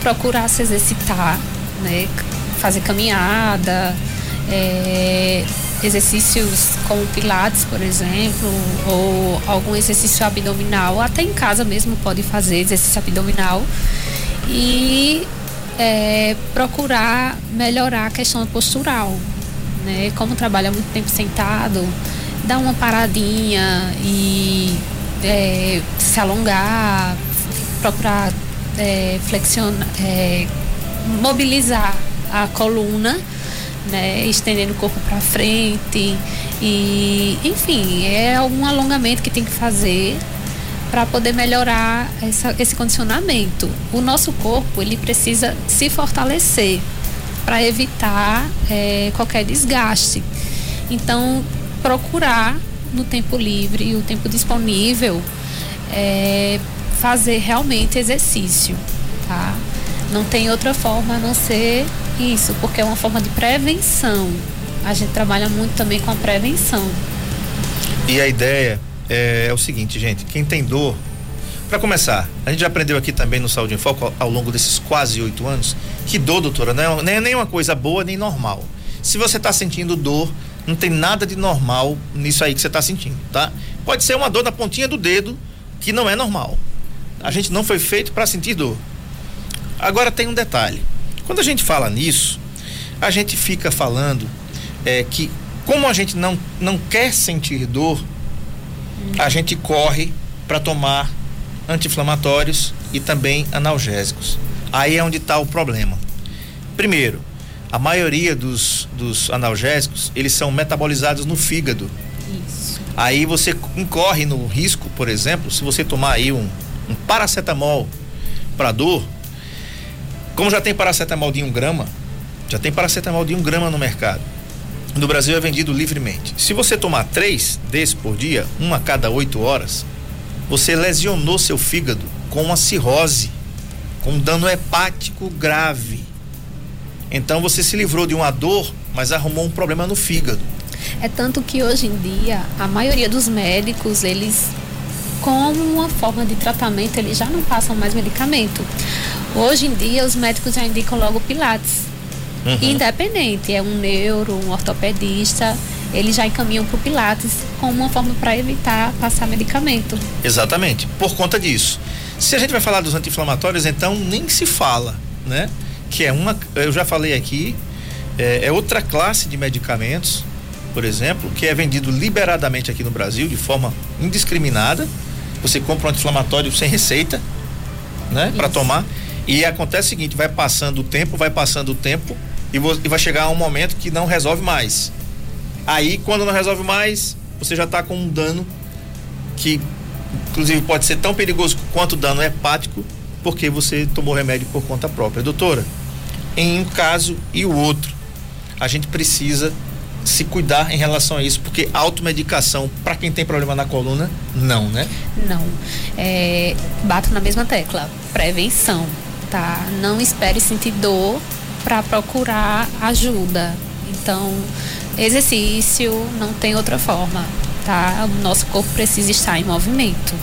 procurar 0.00 0.48
se 0.48 0.62
exercitar, 0.62 1.40
né? 1.82 2.08
Fazer 2.60 2.80
caminhada, 2.80 3.94
é, 4.50 5.44
exercícios 5.82 6.70
como 6.88 7.06
pilates, 7.08 7.64
por 7.64 7.80
exemplo, 7.80 8.48
ou 8.86 9.42
algum 9.46 9.76
exercício 9.76 10.24
abdominal, 10.24 11.00
até 11.00 11.22
em 11.22 11.32
casa 11.32 11.64
mesmo 11.64 11.96
pode 11.96 12.22
fazer 12.22 12.58
exercício 12.58 12.98
abdominal 12.98 13.62
e 14.48 15.26
é, 15.78 16.36
procurar 16.54 17.36
melhorar 17.52 18.06
a 18.06 18.10
questão 18.10 18.46
postural, 18.46 19.14
né? 19.84 20.12
Como 20.16 20.34
trabalha 20.34 20.70
muito 20.70 20.90
tempo 20.92 21.08
sentado, 21.08 21.86
dar 22.44 22.58
uma 22.58 22.74
paradinha 22.74 23.92
e 24.02 24.76
é, 25.22 25.82
se 25.98 26.18
alongar, 26.20 27.16
procurar 27.80 28.32
é, 28.78 29.18
flexionar, 29.26 29.86
é, 30.00 30.46
mobilizar 31.20 31.94
a 32.32 32.46
coluna, 32.48 33.18
né? 33.90 34.26
Estendendo 34.26 34.72
o 34.72 34.76
corpo 34.76 34.98
para 35.08 35.20
frente 35.20 36.16
e, 36.60 37.38
enfim, 37.44 38.04
é 38.04 38.36
algum 38.36 38.64
alongamento 38.66 39.22
que 39.22 39.30
tem 39.30 39.44
que 39.44 39.50
fazer 39.50 40.16
para 40.90 41.04
poder 41.06 41.32
melhorar 41.34 42.08
essa- 42.22 42.54
esse 42.58 42.74
condicionamento. 42.74 43.68
O 43.92 44.00
nosso 44.00 44.32
corpo 44.32 44.80
ele 44.82 44.96
precisa 44.96 45.56
se 45.68 45.88
fortalecer 45.90 46.80
para 47.44 47.62
evitar 47.62 48.46
eh, 48.70 49.12
qualquer 49.14 49.44
desgaste. 49.44 50.22
Então, 50.90 51.44
procurar 51.82 52.56
no 52.92 53.04
tempo 53.04 53.36
livre, 53.36 53.94
o 53.94 54.02
tempo 54.02 54.28
disponível, 54.28 55.22
eh, 55.92 56.58
fazer 57.00 57.38
realmente 57.38 57.98
exercício, 57.98 58.74
tá? 59.28 59.54
Não 60.16 60.24
tem 60.24 60.50
outra 60.50 60.72
forma 60.72 61.16
a 61.16 61.18
não 61.18 61.34
ser 61.34 61.84
isso, 62.18 62.54
porque 62.58 62.80
é 62.80 62.84
uma 62.84 62.96
forma 62.96 63.20
de 63.20 63.28
prevenção. 63.28 64.32
A 64.82 64.94
gente 64.94 65.12
trabalha 65.12 65.46
muito 65.46 65.74
também 65.74 66.00
com 66.00 66.10
a 66.10 66.14
prevenção. 66.14 66.82
E 68.08 68.18
a 68.18 68.26
ideia 68.26 68.80
é, 69.10 69.48
é 69.50 69.52
o 69.52 69.58
seguinte, 69.58 69.98
gente, 69.98 70.24
quem 70.24 70.42
tem 70.42 70.64
dor, 70.64 70.96
para 71.68 71.78
começar, 71.78 72.26
a 72.46 72.50
gente 72.50 72.60
já 72.60 72.66
aprendeu 72.66 72.96
aqui 72.96 73.12
também 73.12 73.38
no 73.38 73.46
Saúde 73.46 73.74
em 73.74 73.76
Foco 73.76 74.10
ao, 74.18 74.30
longo 74.30 74.50
desses 74.50 74.78
quase 74.78 75.20
oito 75.20 75.46
anos 75.46 75.76
que 76.06 76.18
dor, 76.18 76.40
doutora, 76.40 76.72
não 76.72 77.00
é, 77.00 77.02
nem 77.02 77.14
é 77.16 77.20
nem 77.20 77.34
uma 77.34 77.44
coisa 77.44 77.74
boa 77.74 78.02
nem 78.02 78.16
normal. 78.16 78.64
Se 79.02 79.18
você 79.18 79.36
está 79.36 79.52
sentindo 79.52 79.94
dor, 79.94 80.32
não 80.66 80.74
tem 80.74 80.88
nada 80.88 81.26
de 81.26 81.36
normal 81.36 81.98
nisso 82.14 82.42
aí 82.42 82.54
que 82.54 82.60
você 82.62 82.68
está 82.68 82.80
sentindo, 82.80 83.18
tá? 83.30 83.52
Pode 83.84 84.02
ser 84.02 84.16
uma 84.16 84.30
dor 84.30 84.42
na 84.42 84.50
pontinha 84.50 84.88
do 84.88 84.96
dedo 84.96 85.38
que 85.78 85.92
não 85.92 86.08
é 86.08 86.16
normal. 86.16 86.58
A 87.22 87.30
gente 87.30 87.52
não 87.52 87.62
foi 87.62 87.78
feito 87.78 88.12
para 88.12 88.26
sentir 88.26 88.54
dor. 88.54 88.78
Agora 89.78 90.10
tem 90.10 90.26
um 90.26 90.34
detalhe. 90.34 90.82
Quando 91.26 91.40
a 91.40 91.42
gente 91.42 91.62
fala 91.62 91.90
nisso, 91.90 92.40
a 93.00 93.10
gente 93.10 93.36
fica 93.36 93.70
falando 93.70 94.28
é, 94.84 95.04
que 95.04 95.30
como 95.64 95.86
a 95.88 95.92
gente 95.92 96.16
não, 96.16 96.38
não 96.60 96.78
quer 96.78 97.12
sentir 97.12 97.66
dor, 97.66 98.02
a 99.18 99.28
gente 99.28 99.56
corre 99.56 100.12
para 100.46 100.60
tomar 100.60 101.10
anti-inflamatórios 101.68 102.72
e 102.92 103.00
também 103.00 103.46
analgésicos. 103.50 104.38
Aí 104.72 104.96
é 104.96 105.02
onde 105.02 105.16
está 105.16 105.38
o 105.38 105.46
problema. 105.46 105.98
Primeiro, 106.76 107.20
a 107.70 107.78
maioria 107.78 108.36
dos, 108.36 108.88
dos 108.96 109.30
analgésicos, 109.30 110.12
eles 110.14 110.32
são 110.32 110.52
metabolizados 110.52 111.26
no 111.26 111.36
fígado. 111.36 111.90
Isso. 112.48 112.80
Aí 112.96 113.26
você 113.26 113.54
incorre 113.76 114.24
no 114.24 114.46
risco, 114.46 114.88
por 114.90 115.08
exemplo, 115.08 115.50
se 115.50 115.64
você 115.64 115.84
tomar 115.84 116.12
aí 116.12 116.30
um, 116.30 116.48
um 116.88 116.94
paracetamol 116.94 117.88
para 118.56 118.72
dor, 118.72 119.04
como 120.36 120.50
já 120.50 120.60
tem 120.60 120.74
paracetamol 120.74 121.32
de 121.32 121.42
um 121.42 121.50
grama, 121.50 121.86
já 122.48 122.58
tem 122.58 122.70
paracetamol 122.70 123.24
de 123.24 123.34
um 123.34 123.42
grama 123.42 123.70
no 123.70 123.78
mercado. 123.78 124.20
No 124.94 125.08
Brasil 125.08 125.34
é 125.34 125.40
vendido 125.40 125.72
livremente. 125.72 126.34
Se 126.36 126.52
você 126.52 126.76
tomar 126.76 127.04
três 127.04 127.58
desses 127.70 127.94
por 127.94 128.16
dia, 128.16 128.46
uma 128.60 128.76
a 128.76 128.80
cada 128.80 129.10
oito 129.10 129.40
horas, 129.40 129.84
você 130.48 130.76
lesionou 130.76 131.38
seu 131.38 131.56
fígado 131.56 132.04
com 132.30 132.42
uma 132.42 132.56
cirrose, 132.56 133.30
com 134.02 134.12
um 134.12 134.18
dano 134.18 134.46
hepático 134.48 135.30
grave. 135.30 136.04
Então 137.10 137.40
você 137.40 137.62
se 137.62 137.76
livrou 137.76 138.06
de 138.06 138.14
uma 138.14 138.30
dor, 138.30 138.72
mas 138.94 139.12
arrumou 139.12 139.44
um 139.44 139.50
problema 139.50 139.86
no 139.86 139.96
fígado. 139.96 140.40
É 141.00 141.08
tanto 141.08 141.40
que 141.40 141.62
hoje 141.62 141.86
em 141.86 141.96
dia 141.96 142.42
a 142.58 142.68
maioria 142.68 143.08
dos 143.08 143.26
médicos, 143.26 144.04
eles 144.04 144.48
como 145.20 145.62
uma 145.64 145.88
forma 145.88 146.24
de 146.24 146.34
tratamento, 146.36 146.98
eles 146.98 147.16
já 147.18 147.26
não 147.26 147.42
passam 147.42 147.74
mais 147.74 147.94
medicamento. 147.94 148.64
Hoje 149.36 149.66
em 149.66 149.74
dia 149.74 150.02
os 150.02 150.14
médicos 150.14 150.54
já 150.54 150.64
indicam 150.64 150.98
logo 150.98 151.20
pilates. 151.20 151.82
Uhum. 152.46 152.70
Independente, 152.70 153.52
é 153.52 153.60
um 153.60 153.78
neuro, 153.78 154.32
um 154.32 154.50
ortopedista, 154.50 155.54
eles 155.92 156.16
já 156.16 156.26
encaminham 156.26 156.64
para 156.64 156.76
o 156.76 156.80
pilates 156.80 157.32
como 157.60 157.72
uma 157.72 157.90
forma 157.90 158.14
para 158.18 158.36
evitar 158.36 158.94
passar 158.98 159.26
medicamento. 159.26 159.98
Exatamente, 160.24 160.86
por 160.98 161.14
conta 161.14 161.38
disso. 161.38 161.78
Se 162.18 162.34
a 162.34 162.38
gente 162.38 162.50
vai 162.50 162.62
falar 162.62 162.80
dos 162.80 162.94
anti-inflamatórios, 162.94 163.66
então 163.66 163.94
nem 163.94 164.26
se 164.26 164.46
fala, 164.46 164.96
né? 165.26 165.50
Que 165.90 166.06
é 166.06 166.12
uma, 166.12 166.34
eu 166.54 166.72
já 166.72 166.84
falei 166.84 167.12
aqui, 167.12 167.54
é, 168.16 168.46
é 168.46 168.52
outra 168.52 168.80
classe 168.80 169.28
de 169.28 169.36
medicamentos, 169.36 170.24
por 170.72 170.82
exemplo, 170.82 171.28
que 171.30 171.46
é 171.46 171.54
vendido 171.54 171.90
liberadamente 171.90 172.70
aqui 172.70 172.82
no 172.82 172.90
Brasil 172.90 173.28
de 173.28 173.36
forma 173.36 173.72
indiscriminada. 174.00 174.88
Você 175.42 175.60
compra 175.60 175.88
um 175.88 175.90
anti-inflamatório 175.90 176.50
sem 176.52 176.70
receita, 176.70 177.20
né? 178.10 178.32
Para 178.34 178.48
tomar. 178.48 178.82
E 179.26 179.44
acontece 179.44 179.88
o 179.88 179.90
seguinte, 179.90 180.16
vai 180.16 180.28
passando 180.28 180.80
o 180.80 180.84
tempo, 180.84 181.16
vai 181.16 181.30
passando 181.30 181.70
o 181.70 181.74
tempo 181.74 182.16
e, 182.52 182.56
e 182.56 182.88
vai 182.88 182.98
chegar 182.98 183.28
um 183.28 183.34
momento 183.34 183.76
que 183.76 183.90
não 183.90 184.06
resolve 184.06 184.42
mais. 184.42 184.92
Aí, 185.66 185.98
quando 185.98 186.24
não 186.24 186.32
resolve 186.32 186.62
mais, 186.62 187.16
você 187.38 187.56
já 187.56 187.64
está 187.64 187.82
com 187.82 187.96
um 187.96 188.08
dano 188.08 188.46
que, 189.36 189.60
inclusive, 190.30 190.60
pode 190.62 190.84
ser 190.84 190.96
tão 190.96 191.12
perigoso 191.12 191.56
quanto 191.72 191.94
o 191.94 191.96
dano 191.96 192.22
hepático, 192.22 192.84
porque 193.22 193.50
você 193.50 193.86
tomou 193.92 194.14
remédio 194.14 194.46
por 194.52 194.62
conta 194.62 194.88
própria. 194.88 195.22
Doutora, 195.22 195.64
em 196.36 196.60
um 196.60 196.64
caso 196.64 197.16
e 197.34 197.44
o 197.44 197.52
outro, 197.52 197.92
a 198.60 198.68
gente 198.68 198.86
precisa 198.86 199.52
se 200.04 200.22
cuidar 200.22 200.72
em 200.72 200.76
relação 200.76 201.16
a 201.16 201.22
isso, 201.22 201.40
porque 201.40 201.68
automedicação, 201.74 202.70
para 202.84 202.94
quem 202.94 203.10
tem 203.10 203.24
problema 203.24 203.56
na 203.56 203.64
coluna, 203.64 204.08
não, 204.36 204.68
né? 204.68 204.86
Não. 205.28 205.42
É, 205.98 206.54
bato 206.84 207.12
na 207.12 207.18
mesma 207.18 207.44
tecla. 207.44 207.90
Prevenção, 208.12 208.86
tá? 209.30 209.66
Não 209.80 210.00
espere 210.00 210.40
sentir 210.40 210.72
dor 210.72 211.20
para 211.64 211.82
procurar 211.82 212.68
ajuda. 212.80 213.54
Então, 213.90 214.32
exercício 214.96 215.92
não 216.18 216.32
tem 216.32 216.54
outra 216.54 216.78
forma, 216.78 217.24
tá? 217.64 218.06
O 218.08 218.22
nosso 218.22 218.46
corpo 218.46 218.68
precisa 218.74 219.10
estar 219.10 219.38
em 219.38 219.44
movimento. 219.44 220.14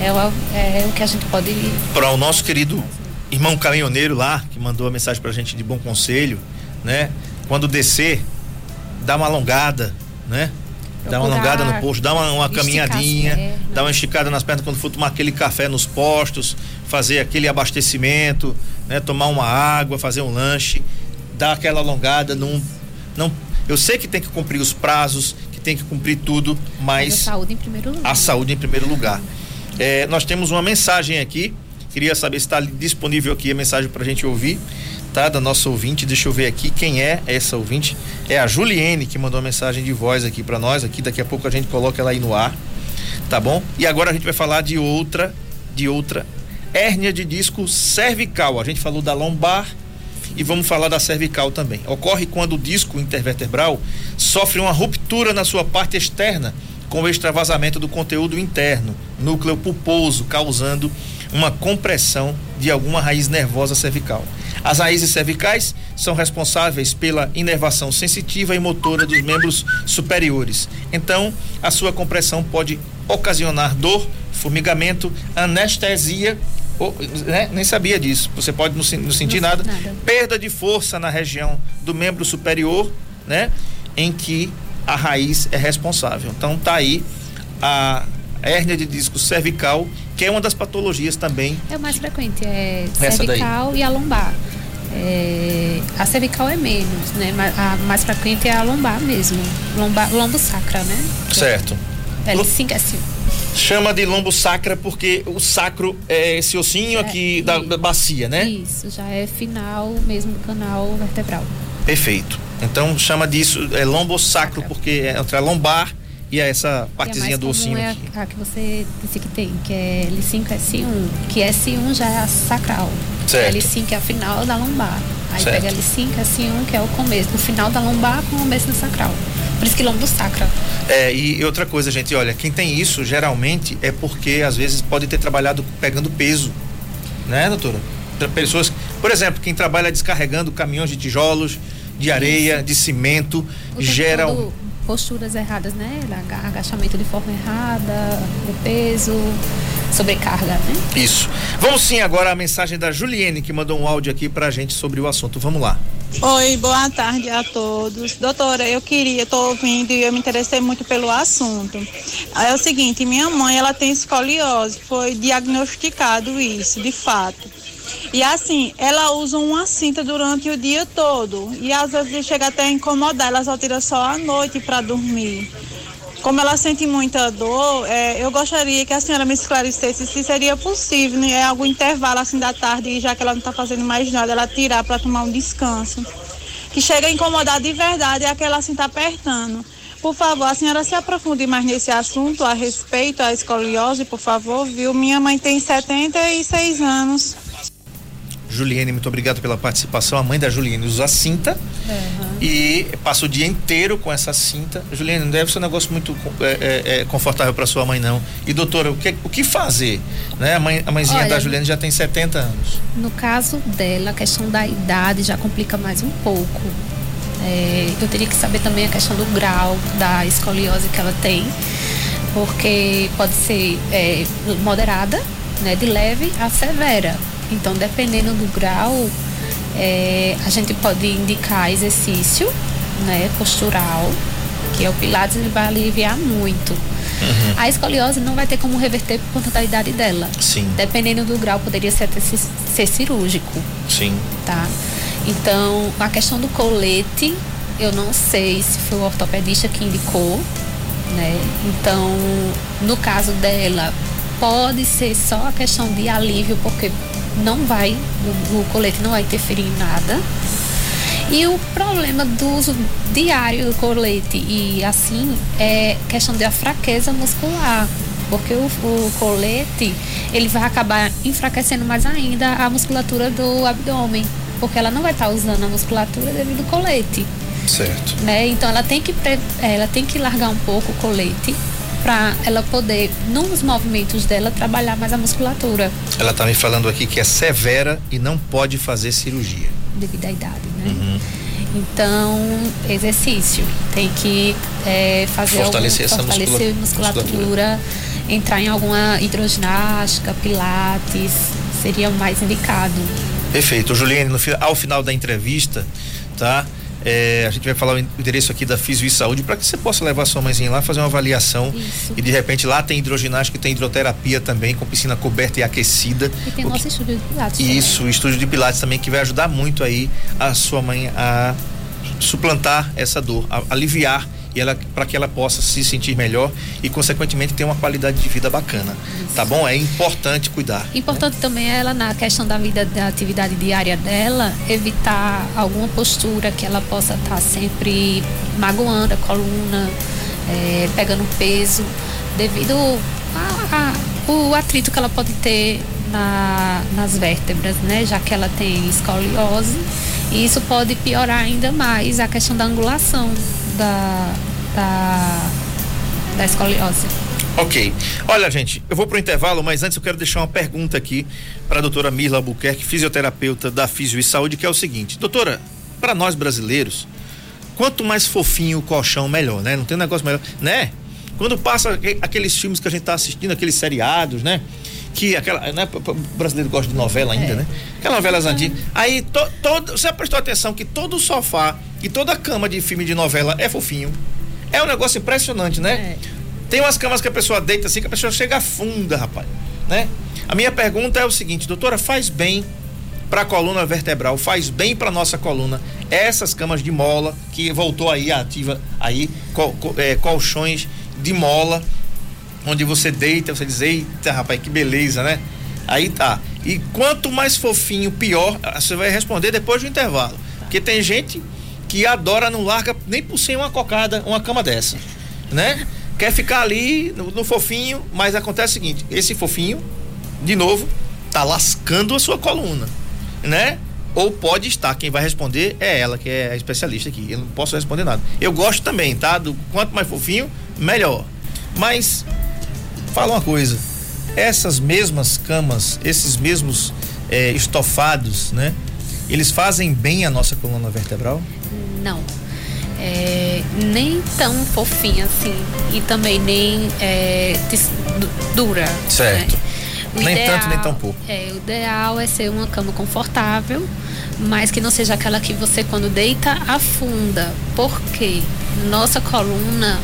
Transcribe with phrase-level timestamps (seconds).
[0.00, 0.16] É o,
[0.54, 1.54] é o que a gente pode.
[1.92, 2.82] Para o nosso querido
[3.30, 6.38] irmão caminhoneiro lá, que mandou a mensagem pra gente de bom conselho,
[6.84, 7.10] né?
[7.48, 8.22] Quando descer,
[9.04, 9.94] dá uma alongada,
[10.28, 10.50] né?
[11.08, 13.60] Dá uma alongada no posto, dá uma, uma caminhadinha, pernas.
[13.74, 18.56] dá uma esticada nas pernas quando for tomar aquele café nos postos, fazer aquele abastecimento,
[18.88, 19.00] né?
[19.00, 20.80] Tomar uma água, fazer um lanche,
[21.36, 22.62] dar aquela alongada, não,
[23.16, 23.32] não,
[23.68, 27.14] eu sei que tem que cumprir os prazos, que tem que cumprir tudo, Mas mas
[27.14, 28.10] a saúde em primeiro lugar.
[28.10, 29.20] a saúde em primeiro lugar.
[29.78, 31.54] É, nós temos uma mensagem aqui.
[31.92, 34.58] Queria saber se está disponível aqui a mensagem para a gente ouvir.
[35.12, 35.28] Tá?
[35.28, 36.06] Da nossa ouvinte.
[36.06, 37.96] Deixa eu ver aqui quem é essa ouvinte.
[38.28, 40.84] É a Juliene que mandou uma mensagem de voz aqui para nós.
[40.84, 42.54] Aqui daqui a pouco a gente coloca ela aí no ar,
[43.28, 43.62] tá bom?
[43.78, 45.34] E agora a gente vai falar de outra,
[45.74, 46.26] de outra
[46.72, 48.58] hérnia de disco cervical.
[48.58, 49.66] A gente falou da lombar
[50.36, 51.80] e vamos falar da cervical também.
[51.86, 53.80] Ocorre quando o disco intervertebral
[54.16, 56.54] sofre uma ruptura na sua parte externa
[56.88, 60.90] com o extravasamento do conteúdo interno, núcleo pulposo, causando
[61.32, 64.24] uma compressão de alguma raiz nervosa cervical.
[64.64, 70.68] As raízes cervicais são responsáveis pela inervação sensitiva e motora dos membros superiores.
[70.92, 76.38] Então, a sua compressão pode ocasionar dor, formigamento, anestesia
[76.78, 76.94] ou,
[77.26, 77.48] né?
[77.52, 78.30] nem sabia disso.
[78.34, 79.62] Você pode não, não sentir não nada.
[79.62, 79.94] nada.
[80.04, 82.90] Perda de força na região do membro superior,
[83.26, 83.50] né?
[83.96, 84.52] Em que
[84.86, 86.32] a raiz é responsável.
[86.36, 87.04] Então tá aí
[87.60, 88.04] a
[88.42, 91.56] hérnia de disco cervical, que é uma das patologias também.
[91.70, 93.80] É o mais frequente, é cervical daí.
[93.80, 94.34] e a lombar.
[94.94, 97.32] É, a cervical é menos, né?
[97.56, 99.38] A mais frequente é a lombar mesmo.
[99.76, 101.04] Lombar, lombo sacra, né?
[101.32, 101.76] Certo.
[102.26, 102.98] L5 é assim.
[103.54, 108.28] Chama de lombo sacra porque o sacro é esse ossinho é, aqui da, da, bacia,
[108.28, 108.44] né?
[108.44, 111.44] Isso, já é final mesmo do canal vertebral.
[111.84, 112.38] Perfeito.
[112.62, 115.92] Então chama disso é lombo sacro porque é entre a lombar
[116.32, 118.00] e é essa partezinha do ossinho é aqui.
[118.16, 122.18] A, a que você disse que tem, que é L5 S1, que S1 já é
[122.20, 122.90] a sacral.
[123.26, 123.54] Certo.
[123.54, 124.98] L5 é a final da lombar.
[125.30, 125.62] Aí certo.
[125.62, 128.72] pega L5 S1, que é o começo, o final da lombar com o começo da
[128.72, 129.14] sacral.
[129.58, 130.48] Por isso que lombo sacra.
[130.88, 135.06] É, e outra coisa, gente, olha, quem tem isso geralmente é porque às vezes pode
[135.06, 136.50] ter trabalhado pegando peso,
[137.28, 137.78] né, doutora?
[138.34, 141.58] Pessoas, por exemplo, quem trabalha descarregando caminhões de tijolos,
[141.98, 142.64] de areia, isso.
[142.64, 143.46] de cimento,
[143.78, 144.50] geral
[144.86, 146.00] posturas erradas, né?
[146.44, 149.12] Agachamento de forma errada, o peso,
[149.92, 150.74] sobrecarga, né?
[150.96, 151.28] Isso.
[151.60, 155.00] Vamos sim agora a mensagem da Juliene que mandou um áudio aqui pra gente sobre
[155.00, 155.38] o assunto.
[155.38, 155.78] Vamos lá.
[156.20, 158.16] Oi, boa tarde a todos.
[158.16, 161.78] Doutora, eu queria, tô ouvindo e eu me interessei muito pelo assunto.
[162.36, 167.48] É o seguinte, minha mãe, ela tem escoliose, foi diagnosticado isso, de fato.
[168.12, 171.52] E assim, ela usa uma cinta durante o dia todo.
[171.60, 175.50] E às vezes chega até a incomodar, ela só tira só à noite para dormir.
[176.22, 180.56] Como ela sente muita dor, é, eu gostaria que a senhora me esclarecesse se seria
[180.56, 184.12] possível, né, é algum intervalo assim da tarde, já que ela não está fazendo mais
[184.12, 186.06] nada, ela tirar para tomar um descanso.
[186.70, 189.64] Que chega a incomodar de verdade é aquela assim tá apertando.
[190.00, 194.64] Por favor, a senhora se aprofunde mais nesse assunto a respeito à escoliose, por favor,
[194.64, 194.94] viu?
[194.94, 197.36] Minha mãe tem 76 anos.
[198.52, 200.18] Juliene, muito obrigado pela participação.
[200.18, 201.56] A mãe da Juliene usa cinta
[201.88, 202.36] uhum.
[202.40, 204.84] e passa o dia inteiro com essa cinta.
[204.92, 208.22] Juliene, não deve ser um negócio muito é, é, é confortável para sua mãe, não.
[208.46, 210.00] E doutora, o que, o que fazer?
[210.38, 210.54] Né?
[210.54, 212.80] A, mãe, a mãezinha Olha, da Juliene já tem 70 anos.
[212.96, 216.60] No caso dela, a questão da idade já complica mais um pouco.
[217.44, 221.44] É, eu teria que saber também a questão do grau da escoliose que ela tem,
[222.34, 224.24] porque pode ser é,
[224.62, 225.20] moderada,
[225.62, 227.16] né, de leve a severa.
[227.52, 229.08] Então, dependendo do grau,
[229.76, 232.52] é, a gente pode indicar exercício
[233.06, 234.10] né, postural,
[234.76, 236.72] que é o Pilates, ele vai aliviar muito.
[236.72, 237.54] Uhum.
[237.56, 240.28] A escoliose não vai ter como reverter por conta da idade dela.
[240.40, 240.68] Sim.
[240.76, 243.62] Dependendo do grau, poderia ser até ser cirúrgico.
[243.88, 244.18] Sim.
[244.44, 244.66] Tá?
[245.26, 247.34] Então, a questão do colete,
[247.78, 250.40] eu não sei se foi o ortopedista que indicou,
[251.14, 251.38] né?
[251.66, 252.10] Então,
[252.80, 253.92] no caso dela,
[254.40, 256.90] pode ser só a questão de alívio, porque
[257.42, 260.20] não vai, o, o colete não vai interferir em nada.
[261.30, 262.76] E o problema do uso
[263.12, 267.88] diário do colete e assim é questão da fraqueza muscular,
[268.28, 269.94] porque o, o, colete
[270.32, 274.26] ele vai acabar enfraquecendo mais ainda a musculatura do abdômen,
[274.60, 277.24] porque ela não vai estar usando a musculatura devido ao colete.
[277.66, 278.22] Certo.
[278.24, 278.48] Né?
[278.48, 279.14] Então ela tem que
[279.62, 281.54] ela tem que largar um pouco o colete
[282.02, 285.90] para ela poder, nos movimentos dela, trabalhar mais a musculatura.
[286.18, 289.68] Ela está me falando aqui que é severa e não pode fazer cirurgia.
[289.96, 290.86] Devido à idade, né?
[290.86, 291.20] Uhum.
[291.74, 292.38] Então,
[292.88, 293.64] exercício.
[293.94, 294.54] Tem que
[294.86, 297.80] é, fazer fortalecer, algum, essa fortalecer musculatura, musculatura,
[298.28, 301.32] entrar em alguma hidroginástica, pilates,
[301.82, 302.94] seria o mais indicado.
[303.52, 303.94] Perfeito.
[303.94, 305.86] Juliane, no, ao final da entrevista,
[306.36, 306.66] tá?
[307.04, 309.76] É, a gente vai falar o endereço aqui da Fisio e Saúde para que você
[309.76, 312.12] possa levar sua mãezinha lá fazer uma avaliação Isso.
[312.16, 316.30] e de repente lá tem hidroginástica e tem hidroterapia também com piscina coberta e aquecida.
[316.46, 316.88] E tem o nosso que...
[316.88, 317.60] estúdio de pilates.
[317.60, 318.06] Isso, também.
[318.06, 321.54] o estúdio de pilates também que vai ajudar muito aí a sua mãe a
[322.20, 326.50] suplantar essa dor, a aliviar e ela para que ela possa se sentir melhor
[326.82, 328.96] e consequentemente ter uma qualidade de vida bacana.
[329.34, 329.66] Tá bom?
[329.66, 330.86] É importante cuidar.
[330.94, 336.50] Importante também é ela na questão da vida da atividade diária dela, evitar alguma postura
[336.50, 338.22] que ela possa estar sempre
[338.58, 339.90] magoando a coluna,
[340.50, 341.84] é, pegando peso,
[342.36, 342.74] devido
[343.34, 343.92] a,
[344.28, 348.04] a, o atrito que ela pode ter na, nas vértebras, né?
[348.04, 349.78] Já que ela tem escoliose.
[350.30, 353.30] E isso pode piorar ainda mais a questão da angulação
[353.76, 354.34] da,
[354.74, 355.50] da,
[356.36, 357.06] da escoliose.
[357.56, 357.92] Ok.
[358.28, 361.26] Olha, gente, eu vou pro intervalo, mas antes eu quero deixar uma pergunta aqui
[361.68, 365.60] para a doutora Mirla Albuquerque, fisioterapeuta da Fisio e Saúde, que é o seguinte: doutora,
[366.00, 367.06] para nós brasileiros,
[367.76, 369.76] quanto mais fofinho o colchão, melhor, né?
[369.76, 370.90] Não tem negócio melhor, né?
[371.36, 374.60] Quando passa aqueles filmes que a gente tá assistindo, aqueles seriados, né?
[375.14, 377.56] Que aquela, né, o brasileiro gosta de novela ainda, é.
[377.56, 377.66] né?
[377.98, 378.78] Aquelas novelas antigas.
[378.94, 383.14] Aí to, todo, você prestou atenção que todo sofá e toda cama de filme de
[383.14, 384.12] novela é fofinho.
[384.72, 385.92] É um negócio impressionante, né?
[385.92, 386.16] É.
[386.70, 389.46] Tem umas camas que a pessoa deita assim que a pessoa chega funda, rapaz,
[389.88, 390.08] né?
[390.48, 392.64] A minha pergunta é o seguinte, doutora, faz bem
[393.28, 395.80] para a coluna vertebral, faz bem para nossa coluna.
[396.10, 400.88] Essas camas de mola que voltou aí ativa aí, col, col, é, colchões
[401.22, 401.82] de mola
[402.66, 405.40] onde você deita, você diz, eita, rapaz, que beleza, né?
[405.86, 406.40] Aí tá.
[406.64, 410.38] E quanto mais fofinho, pior, você vai responder depois do intervalo.
[410.60, 411.42] Porque tem gente
[411.88, 414.96] que adora, não larga nem por sem uma cocada, uma cama dessa,
[415.50, 415.86] né?
[416.18, 419.82] Quer ficar ali no, no fofinho, mas acontece o seguinte, esse fofinho,
[420.42, 420.88] de novo,
[421.30, 422.88] tá lascando a sua coluna,
[423.42, 423.78] né?
[424.14, 427.26] Ou pode estar, quem vai responder é ela, que é a especialista aqui.
[427.30, 428.22] Eu não posso responder nada.
[428.40, 429.38] Eu gosto também, tá?
[429.38, 431.24] Do quanto mais fofinho, melhor.
[431.76, 432.24] Mas
[433.12, 433.78] Fala uma coisa,
[434.34, 436.94] essas mesmas camas, esses mesmos
[437.30, 438.72] é, estofados, né?
[439.28, 441.40] Eles fazem bem a nossa coluna vertebral?
[442.02, 442.20] Não.
[442.98, 445.54] É, nem tão fofinha assim
[445.92, 447.54] e também nem é,
[448.54, 448.86] dura.
[449.08, 449.52] Certo.
[449.52, 449.62] Né?
[450.14, 451.18] Nem ideal, tanto, nem tão pouco.
[451.28, 453.86] É, o ideal é ser uma cama confortável,
[454.38, 457.52] mas que não seja aquela que você quando deita afunda.
[457.74, 458.42] Porque
[458.88, 459.98] nossa coluna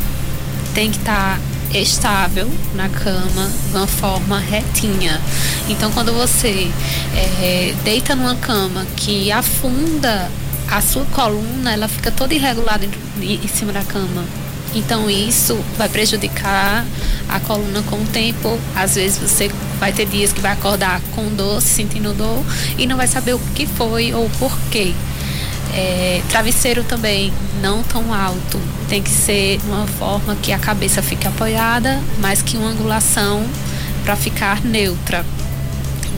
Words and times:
tem 0.75 0.91
que 0.91 0.99
estar 0.99 1.39
tá 1.39 1.58
estável 1.75 2.51
na 2.75 2.89
cama, 2.89 3.51
de 3.71 3.77
uma 3.77 3.87
forma 3.87 4.39
retinha. 4.39 5.21
Então, 5.69 5.91
quando 5.93 6.13
você 6.13 6.71
é, 7.15 7.75
deita 7.85 8.15
numa 8.15 8.37
cama 8.37 8.87
que 8.97 9.31
afunda 9.31 10.31
a 10.71 10.81
sua 10.81 11.05
coluna, 11.07 11.73
ela 11.73 11.89
fica 11.89 12.11
toda 12.11 12.35
irregular 12.35 12.81
em, 12.83 13.35
em 13.35 13.49
cima 13.49 13.73
da 13.73 13.83
cama. 13.83 14.25
Então 14.75 15.09
isso 15.09 15.59
vai 15.77 15.89
prejudicar 15.89 16.87
a 17.29 17.41
coluna 17.41 17.83
com 17.83 17.97
o 17.97 18.07
tempo. 18.07 18.59
Às 18.75 18.97
vezes 18.97 19.19
você 19.19 19.51
vai 19.79 19.93
ter 19.93 20.07
dias 20.07 20.33
que 20.33 20.41
vai 20.41 20.53
acordar 20.53 21.01
com 21.15 21.29
dor, 21.35 21.61
sentindo 21.63 22.13
dor 22.13 22.45
e 22.77 22.87
não 22.87 22.97
vai 22.97 23.07
saber 23.07 23.35
o 23.35 23.39
que 23.55 23.67
foi 23.67 24.13
ou 24.13 24.29
porquê. 24.39 24.93
É, 25.75 26.23
travesseiro 26.29 26.83
também 26.85 27.33
não 27.61 27.83
tão 27.83 28.13
alto, 28.13 28.61
tem 28.89 29.03
que 29.03 29.11
ser 29.11 29.61
uma 29.65 29.87
forma 29.87 30.37
que 30.37 30.53
a 30.53 30.59
cabeça 30.59 31.03
fique 31.03 31.27
apoiada, 31.27 32.01
mas 32.21 32.43
que 32.43 32.57
uma 32.57 32.71
angulação 32.71 33.45
para 34.05 34.17
ficar 34.17 34.65
neutra. 34.65 35.25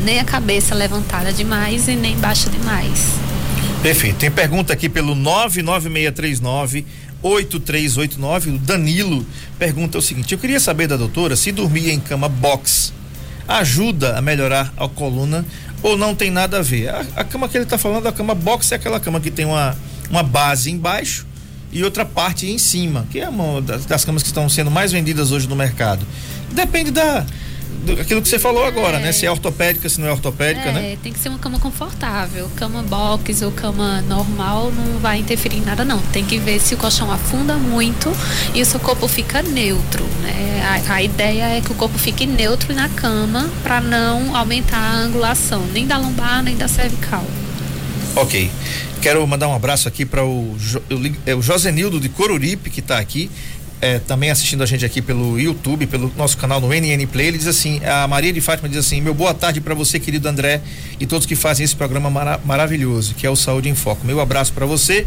Nem 0.02 0.18
a 0.18 0.24
cabeça 0.24 0.74
levantada 0.74 1.32
demais 1.32 1.88
e 1.88 1.96
nem 1.96 2.16
baixa 2.16 2.48
demais. 2.48 3.14
Perfeito. 3.82 4.16
Tem 4.16 4.30
pergunta 4.30 4.72
aqui 4.72 4.88
pelo 4.88 5.14
99639 5.14 6.86
8389. 7.22 8.50
O 8.50 8.58
Danilo 8.58 9.26
pergunta 9.58 9.98
o 9.98 10.02
seguinte: 10.02 10.32
Eu 10.32 10.38
queria 10.38 10.60
saber 10.60 10.86
da 10.86 10.96
doutora 10.96 11.36
se 11.36 11.52
dormir 11.52 11.90
em 11.90 12.00
cama 12.00 12.28
box 12.28 12.92
ajuda 13.48 14.16
a 14.16 14.22
melhorar 14.22 14.72
a 14.76 14.88
coluna 14.88 15.44
ou 15.82 15.96
não 15.96 16.14
tem 16.14 16.30
nada 16.30 16.58
a 16.58 16.62
ver? 16.62 16.88
A, 16.88 17.04
a 17.16 17.24
cama 17.24 17.48
que 17.48 17.56
ele 17.56 17.64
está 17.64 17.76
falando, 17.76 18.06
a 18.06 18.12
cama 18.12 18.34
box 18.34 18.70
é 18.72 18.76
aquela 18.76 19.00
cama 19.00 19.20
que 19.20 19.30
tem 19.30 19.44
uma, 19.44 19.76
uma 20.08 20.22
base 20.22 20.70
embaixo 20.70 21.26
e 21.72 21.84
outra 21.84 22.04
parte 22.04 22.50
em 22.50 22.58
cima, 22.58 23.06
que 23.10 23.20
é 23.20 23.28
uma 23.28 23.60
das, 23.60 23.86
das 23.86 24.04
camas 24.04 24.22
que 24.22 24.28
estão 24.28 24.48
sendo 24.48 24.70
mais 24.70 24.92
vendidas 24.92 25.30
hoje 25.32 25.48
no 25.48 25.56
mercado. 25.56 26.06
Depende 26.52 26.90
da, 26.90 27.24
aquilo 28.00 28.20
que 28.20 28.28
você 28.28 28.38
falou 28.38 28.64
agora, 28.64 28.98
é. 28.98 29.00
né? 29.00 29.12
Se 29.12 29.24
é 29.24 29.30
ortopédica, 29.30 29.88
se 29.88 30.00
não 30.00 30.08
é 30.08 30.12
ortopédica, 30.12 30.68
é, 30.68 30.72
né? 30.72 30.98
Tem 31.02 31.12
que 31.12 31.18
ser 31.18 31.28
uma 31.28 31.38
cama 31.38 31.58
confortável. 31.58 32.50
Cama 32.56 32.82
box 32.82 33.42
ou 33.42 33.50
cama 33.52 34.02
normal 34.02 34.70
não 34.72 34.98
vai 34.98 35.18
interferir 35.18 35.58
em 35.58 35.62
nada, 35.62 35.84
não. 35.84 35.98
Tem 36.12 36.24
que 36.24 36.38
ver 36.38 36.60
se 36.60 36.74
o 36.74 36.76
colchão 36.76 37.10
afunda 37.10 37.54
muito 37.54 38.12
e 38.54 38.60
o 38.60 38.66
seu 38.66 38.80
corpo 38.80 39.08
fica 39.08 39.42
neutro, 39.42 40.04
né? 40.22 40.82
A, 40.88 40.94
a 40.94 41.02
ideia 41.02 41.44
é 41.56 41.60
que 41.60 41.72
o 41.72 41.74
corpo 41.74 41.98
fique 41.98 42.26
neutro 42.26 42.74
na 42.74 42.88
cama 42.88 43.48
para 43.62 43.80
não 43.80 44.36
aumentar 44.36 44.78
a 44.78 44.96
angulação, 44.96 45.64
nem 45.72 45.86
da 45.86 45.96
lombar, 45.96 46.42
nem 46.42 46.56
da 46.56 46.68
cervical. 46.68 47.24
Ok. 48.16 48.50
Quero 49.00 49.26
mandar 49.26 49.48
um 49.48 49.54
abraço 49.54 49.88
aqui 49.88 50.04
para 50.04 50.24
o, 50.24 50.56
é 51.24 51.34
o 51.34 51.40
Josenildo 51.40 51.98
de 51.98 52.08
Coruripe, 52.08 52.68
que 52.68 52.80
está 52.80 52.98
aqui 52.98 53.30
é, 53.80 53.98
também 53.98 54.30
assistindo 54.30 54.62
a 54.62 54.66
gente 54.66 54.84
aqui 54.84 55.00
pelo 55.00 55.40
YouTube, 55.40 55.86
pelo 55.86 56.12
nosso 56.16 56.36
canal 56.36 56.60
no 56.60 56.68
NN 56.68 57.06
Play, 57.06 57.28
ele 57.28 57.38
diz 57.38 57.46
assim, 57.46 57.80
a 57.84 58.06
Maria 58.06 58.32
de 58.32 58.40
Fátima 58.40 58.68
diz 58.68 58.78
assim, 58.78 59.00
meu 59.00 59.14
boa 59.14 59.32
tarde 59.32 59.60
para 59.60 59.74
você, 59.74 59.98
querido 59.98 60.28
André, 60.28 60.60
e 60.98 61.06
todos 61.06 61.26
que 61.26 61.34
fazem 61.34 61.64
esse 61.64 61.74
programa 61.74 62.10
mara 62.10 62.38
maravilhoso, 62.44 63.14
que 63.14 63.26
é 63.26 63.30
o 63.30 63.36
Saúde 63.36 63.68
em 63.68 63.74
Foco. 63.74 64.06
Meu 64.06 64.20
abraço 64.20 64.52
para 64.52 64.66
você 64.66 65.06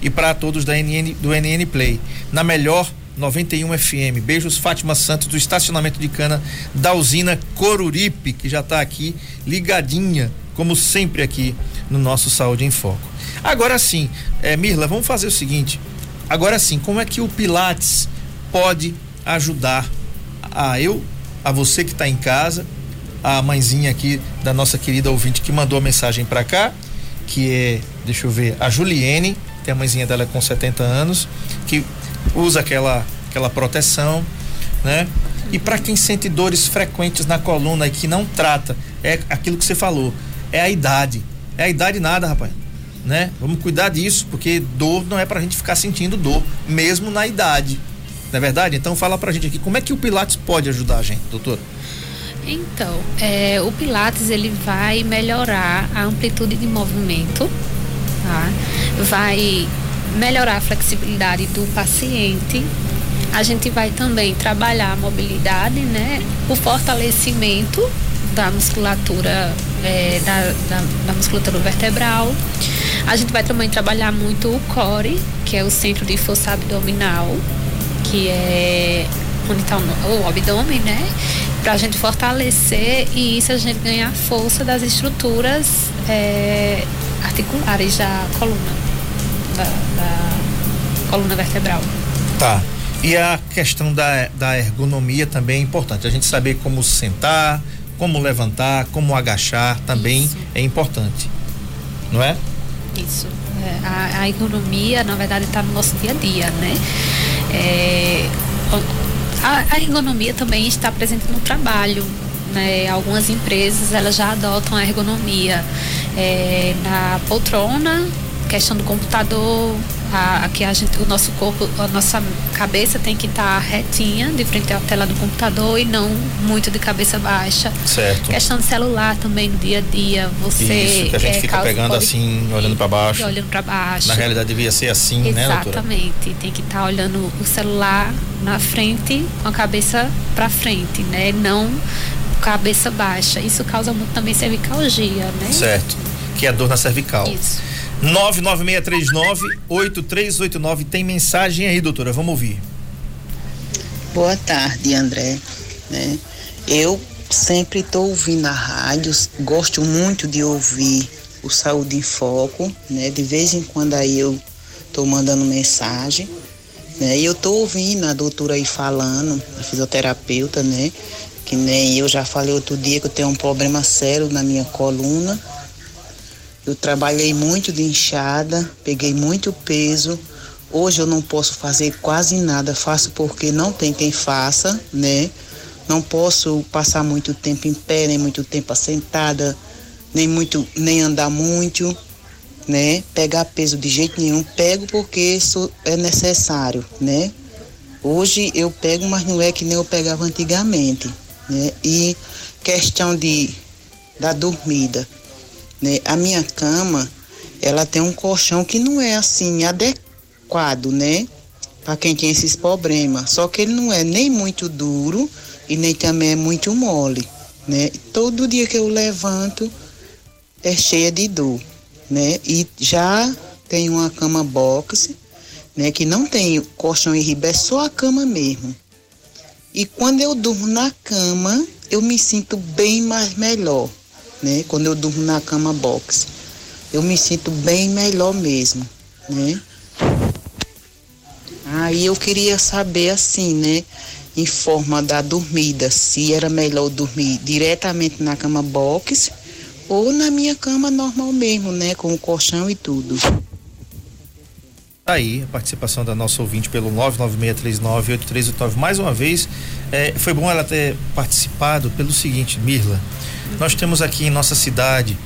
e 0.00 0.08
para 0.08 0.32
todos 0.32 0.64
da 0.64 0.74
NN, 0.74 1.14
do 1.20 1.34
NN 1.34 1.66
Play. 1.66 2.00
Na 2.32 2.42
melhor 2.42 2.90
91 3.16 3.76
FM. 3.76 4.22
Beijos, 4.24 4.56
Fátima 4.56 4.94
Santos, 4.94 5.28
do 5.28 5.36
estacionamento 5.36 6.00
de 6.00 6.08
cana 6.08 6.42
da 6.74 6.94
usina 6.94 7.38
Coruripe, 7.54 8.32
que 8.32 8.48
já 8.48 8.60
está 8.60 8.80
aqui 8.80 9.14
ligadinha, 9.46 10.32
como 10.54 10.74
sempre 10.74 11.22
aqui 11.22 11.54
no 11.90 11.98
nosso 11.98 12.30
Saúde 12.30 12.64
em 12.64 12.70
Foco. 12.70 12.98
Agora 13.42 13.78
sim, 13.78 14.10
é, 14.42 14.56
Mirla, 14.56 14.86
vamos 14.86 15.06
fazer 15.06 15.26
o 15.26 15.30
seguinte. 15.30 15.80
Agora 16.28 16.58
sim, 16.58 16.78
como 16.78 17.00
é 17.00 17.04
que 17.04 17.20
o 17.20 17.28
Pilates 17.28 18.08
pode 18.50 18.94
ajudar 19.26 19.86
a 20.50 20.80
eu, 20.80 21.02
a 21.44 21.52
você 21.52 21.84
que 21.84 21.92
está 21.92 22.08
em 22.08 22.16
casa, 22.16 22.64
a 23.22 23.40
mãezinha 23.42 23.90
aqui 23.90 24.20
da 24.42 24.52
nossa 24.52 24.78
querida 24.78 25.10
ouvinte 25.10 25.40
que 25.40 25.52
mandou 25.52 25.78
a 25.78 25.80
mensagem 25.80 26.24
para 26.24 26.44
cá, 26.44 26.72
que 27.26 27.50
é, 27.50 27.80
deixa 28.04 28.26
eu 28.26 28.30
ver, 28.30 28.56
a 28.60 28.68
Juliene, 28.68 29.36
tem 29.64 29.72
a 29.72 29.74
mãezinha 29.74 30.06
dela 30.06 30.26
com 30.26 30.40
70 30.40 30.82
anos, 30.82 31.26
que 31.66 31.84
usa 32.34 32.60
aquela 32.60 33.04
aquela 33.34 33.50
proteção, 33.50 34.24
né? 34.84 35.08
E 35.50 35.58
para 35.58 35.76
quem 35.76 35.96
sente 35.96 36.28
dores 36.28 36.68
frequentes 36.68 37.26
na 37.26 37.36
coluna 37.36 37.86
e 37.88 37.90
que 37.90 38.06
não 38.06 38.24
trata, 38.24 38.76
é 39.02 39.18
aquilo 39.28 39.56
que 39.56 39.64
você 39.64 39.74
falou, 39.74 40.14
é 40.52 40.60
a 40.60 40.70
idade. 40.70 41.20
É 41.56 41.64
a 41.64 41.68
idade 41.68 42.00
nada, 42.00 42.26
rapaz. 42.26 42.52
Né? 43.04 43.30
Vamos 43.38 43.60
cuidar 43.60 43.90
disso, 43.90 44.26
porque 44.30 44.60
dor 44.60 45.04
não 45.06 45.18
é 45.18 45.26
pra 45.26 45.40
gente 45.40 45.56
ficar 45.56 45.76
sentindo 45.76 46.16
dor, 46.16 46.42
mesmo 46.66 47.10
na 47.10 47.26
idade. 47.26 47.78
Não 48.32 48.38
é 48.38 48.40
verdade? 48.40 48.76
Então 48.76 48.96
fala 48.96 49.18
pra 49.18 49.30
gente 49.30 49.46
aqui, 49.46 49.58
como 49.58 49.76
é 49.76 49.80
que 49.80 49.92
o 49.92 49.96
Pilates 49.96 50.36
pode 50.36 50.68
ajudar 50.68 50.98
a 50.98 51.02
gente, 51.02 51.20
doutora? 51.30 51.60
Então, 52.46 53.00
é, 53.20 53.60
o 53.62 53.70
Pilates 53.72 54.30
ele 54.30 54.52
vai 54.64 55.02
melhorar 55.02 55.88
a 55.94 56.02
amplitude 56.02 56.56
de 56.56 56.66
movimento, 56.66 57.48
tá? 58.22 58.50
vai 59.04 59.66
melhorar 60.16 60.56
a 60.56 60.60
flexibilidade 60.60 61.46
do 61.46 61.66
paciente. 61.74 62.64
A 63.32 63.42
gente 63.42 63.68
vai 63.70 63.90
também 63.90 64.34
trabalhar 64.34 64.92
a 64.92 64.96
mobilidade, 64.96 65.80
né? 65.80 66.22
O 66.48 66.54
fortalecimento 66.54 67.82
da 68.34 68.50
musculatura 68.50 69.52
é, 69.84 70.20
da, 70.24 70.40
da, 70.68 70.82
da, 71.06 71.12
musculatura 71.12 71.58
vertebral. 71.58 72.34
A 73.06 73.16
gente 73.16 73.32
vai 73.32 73.44
também 73.44 73.68
trabalhar 73.68 74.10
muito 74.10 74.48
o 74.48 74.60
core, 74.74 75.20
que 75.44 75.56
é 75.56 75.62
o 75.62 75.70
centro 75.70 76.04
de 76.06 76.16
força 76.16 76.52
abdominal, 76.52 77.28
que 78.04 78.28
é 78.28 79.06
onde 79.48 79.60
está 79.60 79.76
o, 79.76 80.28
abdômen, 80.28 80.80
né? 80.80 81.06
Para 81.62 81.72
a 81.72 81.76
gente 81.76 81.96
fortalecer 81.98 83.08
e 83.14 83.38
isso 83.38 83.52
a 83.52 83.56
gente 83.56 83.78
ganhar 83.80 84.10
força 84.12 84.64
das 84.64 84.82
estruturas 84.82 85.66
é, 86.08 86.82
articulares 87.22 87.96
da 87.98 88.26
coluna, 88.38 88.58
da, 89.56 89.64
da 89.64 91.10
coluna 91.10 91.36
vertebral. 91.36 91.80
Tá. 92.38 92.62
E 93.02 93.18
a 93.18 93.38
questão 93.52 93.92
da, 93.92 94.28
da 94.28 94.58
ergonomia 94.58 95.26
também 95.26 95.58
é 95.58 95.62
importante. 95.62 96.06
A 96.06 96.10
gente 96.10 96.24
saber 96.24 96.54
como 96.62 96.82
sentar, 96.82 97.62
como 97.98 98.18
levantar, 98.18 98.86
como 98.86 99.14
agachar 99.14 99.78
também 99.80 100.24
Isso. 100.24 100.36
é 100.54 100.60
importante. 100.60 101.30
Não 102.12 102.22
é? 102.22 102.36
Isso. 102.96 103.26
É, 103.62 103.86
a, 103.86 104.20
a, 104.20 104.28
ergonomia, 104.28 105.02
na 105.04 105.14
verdade, 105.14 105.44
está 105.44 105.62
no 105.62 105.72
nosso 105.72 105.96
dia 105.96 106.10
a 106.10 106.14
dia, 106.14 106.50
né? 106.50 106.76
É, 107.52 108.28
a, 109.42 109.64
a 109.74 109.80
ergonomia 109.80 110.34
também 110.34 110.66
está 110.66 110.90
presente 110.90 111.24
no 111.30 111.40
trabalho. 111.40 112.04
Né? 112.52 112.88
Algumas 112.88 113.28
empresas 113.28 113.92
elas 113.92 114.14
já 114.14 114.32
adotam 114.32 114.76
a 114.76 114.84
ergonomia 114.84 115.64
é, 116.16 116.74
na 116.82 117.20
poltrona, 117.28 118.08
questão 118.48 118.76
do 118.76 118.84
computador, 118.84 119.74
que 120.52 120.64
a 120.64 120.72
gente, 120.72 120.96
o 121.02 121.06
nosso 121.06 121.30
corpo, 121.32 121.68
a 121.78 121.88
nossa 121.88 122.22
cabeça 122.54 122.98
tem 122.98 123.16
que 123.16 123.26
estar 123.26 123.42
tá 123.42 123.58
retinha 123.58 124.30
de 124.30 124.44
frente 124.44 124.72
à 124.72 124.80
tela 124.80 125.06
do 125.06 125.14
computador 125.14 125.78
e 125.78 125.84
não 125.84 126.08
muito 126.42 126.70
de 126.70 126.78
cabeça 126.78 127.18
baixa. 127.18 127.72
Certo. 127.84 128.30
Questão 128.30 128.58
de 128.58 128.64
celular 128.64 129.16
também 129.16 129.48
no 129.48 129.58
dia 129.58 129.78
a 129.78 129.80
dia, 129.80 130.30
você 130.40 130.64
Isso, 130.64 131.10
que 131.10 131.16
a 131.16 131.18
gente 131.18 131.38
é, 131.38 131.40
fica 131.40 131.58
pegando 131.58 131.90
pode, 131.90 132.04
assim, 132.04 132.52
olhando 132.52 132.76
para 132.76 132.88
baixo. 132.88 133.24
Olhando 133.24 133.48
para 133.48 133.62
baixo. 133.62 134.08
Na 134.08 134.14
realidade 134.14 134.46
devia 134.46 134.70
ser 134.70 134.88
assim, 134.88 135.28
Exatamente. 135.28 135.34
né, 135.34 135.54
doutora? 135.54 135.78
Exatamente. 135.78 136.36
Tem 136.40 136.50
que 136.50 136.60
estar 136.60 136.80
tá 136.80 136.84
olhando 136.86 137.32
o 137.40 137.44
celular 137.44 138.12
na 138.42 138.58
frente 138.58 139.24
com 139.42 139.48
a 139.48 139.52
cabeça 139.52 140.10
para 140.34 140.48
frente, 140.48 141.02
né? 141.02 141.32
Não 141.32 141.70
cabeça 142.40 142.90
baixa. 142.90 143.40
Isso 143.40 143.64
causa 143.64 143.92
muito 143.92 144.12
também 144.12 144.34
cervicalgia, 144.34 145.24
né? 145.40 145.50
Certo. 145.50 145.96
Que 146.36 146.46
é 146.46 146.50
a 146.50 146.52
dor 146.52 146.68
na 146.68 146.76
cervical. 146.76 147.26
Isso. 147.26 147.62
99639-8389. 148.02 150.86
Tem 150.90 151.04
mensagem 151.04 151.66
aí, 151.66 151.80
doutora. 151.80 152.12
Vamos 152.12 152.30
ouvir. 152.30 152.60
Boa 154.12 154.36
tarde, 154.36 154.94
André. 154.94 155.38
Né? 155.90 156.18
Eu 156.66 157.00
sempre 157.30 157.80
estou 157.80 158.08
ouvindo 158.08 158.46
a 158.46 158.52
rádio, 158.52 159.12
gosto 159.40 159.82
muito 159.82 160.28
de 160.28 160.44
ouvir 160.44 161.08
o 161.42 161.50
Saúde 161.50 161.96
em 161.96 162.02
Foco, 162.02 162.72
né? 162.88 163.10
De 163.10 163.22
vez 163.22 163.54
em 163.54 163.62
quando 163.62 163.94
aí 163.94 164.18
eu 164.18 164.38
estou 164.86 165.04
mandando 165.04 165.44
mensagem, 165.44 166.28
né? 166.98 167.18
E 167.18 167.24
eu 167.24 167.32
estou 167.32 167.60
ouvindo 167.60 168.06
a 168.06 168.12
doutora 168.12 168.54
aí 168.54 168.64
falando, 168.64 169.42
a 169.58 169.62
fisioterapeuta, 169.62 170.62
né? 170.62 170.92
Que 171.44 171.56
nem 171.56 171.98
eu 171.98 172.08
já 172.08 172.24
falei 172.24 172.54
outro 172.54 172.76
dia 172.76 173.00
que 173.00 173.06
eu 173.06 173.10
tenho 173.10 173.28
um 173.28 173.34
problema 173.34 173.82
sério 173.82 174.28
na 174.30 174.42
minha 174.42 174.64
coluna 174.64 175.38
eu 176.66 176.74
trabalhei 176.74 177.34
muito 177.34 177.72
de 177.72 177.82
enxada, 177.82 178.70
peguei 178.82 179.12
muito 179.12 179.52
peso. 179.52 180.18
Hoje 180.72 181.00
eu 181.00 181.06
não 181.06 181.20
posso 181.20 181.54
fazer 181.54 181.98
quase 182.00 182.36
nada, 182.36 182.74
faço 182.74 183.10
porque 183.10 183.52
não 183.52 183.70
tem 183.70 183.92
quem 183.92 184.10
faça, 184.10 184.80
né? 184.92 185.30
Não 185.86 186.00
posso 186.00 186.64
passar 186.72 187.04
muito 187.04 187.34
tempo 187.34 187.68
em 187.68 187.74
pé, 187.74 188.06
nem 188.06 188.16
muito 188.16 188.42
tempo 188.42 188.72
assentada, 188.72 189.56
nem 190.14 190.26
muito, 190.26 190.66
nem 190.74 191.02
andar 191.02 191.28
muito, 191.28 191.94
né? 192.66 193.04
Pegar 193.12 193.44
peso 193.44 193.76
de 193.76 193.88
jeito 193.90 194.18
nenhum, 194.20 194.42
pego 194.42 194.86
porque 194.86 195.20
isso 195.20 195.70
é 195.84 195.96
necessário, 195.96 196.84
né? 196.98 197.30
Hoje 198.02 198.50
eu 198.54 198.70
pego, 198.70 199.06
mas 199.06 199.24
não 199.24 199.40
é 199.40 199.52
que 199.52 199.64
nem 199.64 199.74
eu 199.74 199.84
pegava 199.84 200.24
antigamente, 200.24 201.12
né? 201.48 201.72
E 201.84 202.16
questão 202.62 203.14
de 203.14 203.50
da 204.18 204.32
dormida. 204.32 205.06
Né? 205.84 206.00
A 206.06 206.16
minha 206.16 206.42
cama, 206.42 207.06
ela 207.60 207.84
tem 207.84 208.00
um 208.00 208.10
colchão 208.10 208.64
que 208.64 208.78
não 208.78 209.02
é 209.02 209.16
assim 209.16 209.64
adequado, 209.64 210.90
né? 210.90 211.28
Para 211.84 211.94
quem 211.94 212.16
tem 212.16 212.30
esses 212.30 212.56
problemas. 212.56 213.32
Só 213.32 213.46
que 213.48 213.60
ele 213.60 213.74
não 213.74 213.92
é 213.92 214.02
nem 214.02 214.30
muito 214.30 214.66
duro 214.66 215.28
e 215.68 215.76
nem 215.76 215.94
também 215.94 216.30
é 216.30 216.36
muito 216.36 216.74
mole, 216.74 217.28
né? 217.68 217.90
Todo 218.14 218.48
dia 218.48 218.66
que 218.66 218.78
eu 218.78 218.88
levanto 218.88 219.70
é 220.62 220.74
cheia 220.74 221.12
de 221.12 221.28
dor, 221.28 221.60
né? 222.08 222.40
E 222.46 222.66
já 222.78 223.36
tem 223.68 223.90
uma 223.90 224.08
cama 224.08 224.42
box, 224.42 225.10
né? 225.76 225.92
Que 225.92 226.06
não 226.06 226.24
tem 226.24 226.62
colchão 226.78 227.14
e 227.14 227.20
riba, 227.20 227.48
é 227.48 227.52
só 227.52 227.84
a 227.84 227.90
cama 227.90 228.24
mesmo. 228.24 228.74
E 229.74 229.84
quando 229.84 230.22
eu 230.22 230.34
durmo 230.34 230.66
na 230.66 230.90
cama, 231.02 231.66
eu 231.90 232.00
me 232.00 232.18
sinto 232.18 232.56
bem 232.56 233.02
mais 233.02 233.34
melhor 233.34 233.90
né? 234.44 234.64
Quando 234.68 234.86
eu 234.86 234.94
durmo 234.94 235.22
na 235.22 235.40
cama 235.40 235.72
box. 235.72 236.26
Eu 236.92 237.02
me 237.02 237.16
sinto 237.16 237.50
bem 237.50 237.88
melhor 237.88 238.34
mesmo, 238.34 238.86
né? 239.28 239.60
Aí 241.66 242.06
eu 242.06 242.14
queria 242.14 242.58
saber 242.58 243.10
assim, 243.10 243.54
né? 243.54 243.82
Em 244.36 244.46
forma 244.46 245.02
da 245.02 245.22
dormida, 245.22 245.90
se 245.90 246.34
era 246.34 246.48
melhor 246.48 246.90
dormir 246.90 247.38
diretamente 247.42 248.22
na 248.22 248.36
cama 248.36 248.62
box 248.62 249.30
ou 249.88 250.12
na 250.12 250.30
minha 250.30 250.54
cama 250.54 250.90
normal 250.90 251.32
mesmo, 251.32 251.72
né? 251.72 251.94
Com 251.94 252.12
o 252.12 252.18
colchão 252.18 252.68
e 252.68 252.74
tudo. 252.74 253.16
Aí, 255.06 255.42
a 255.42 255.46
participação 255.52 256.02
da 256.02 256.14
nossa 256.14 256.40
ouvinte 256.40 256.70
pelo 256.70 256.90
996398389. 256.92 258.76
Mais 258.76 258.98
uma 258.98 259.12
vez, 259.12 259.46
é, 259.92 260.12
foi 260.16 260.32
bom 260.32 260.50
ela 260.50 260.64
ter 260.64 260.96
participado 261.14 261.90
pelo 261.90 262.10
seguinte, 262.10 262.58
Mirla. 262.60 262.98
Nós 263.58 263.74
temos 263.74 264.02
aqui 264.02 264.26
em 264.26 264.30
nossa 264.30 264.54
cidade, 264.54 265.16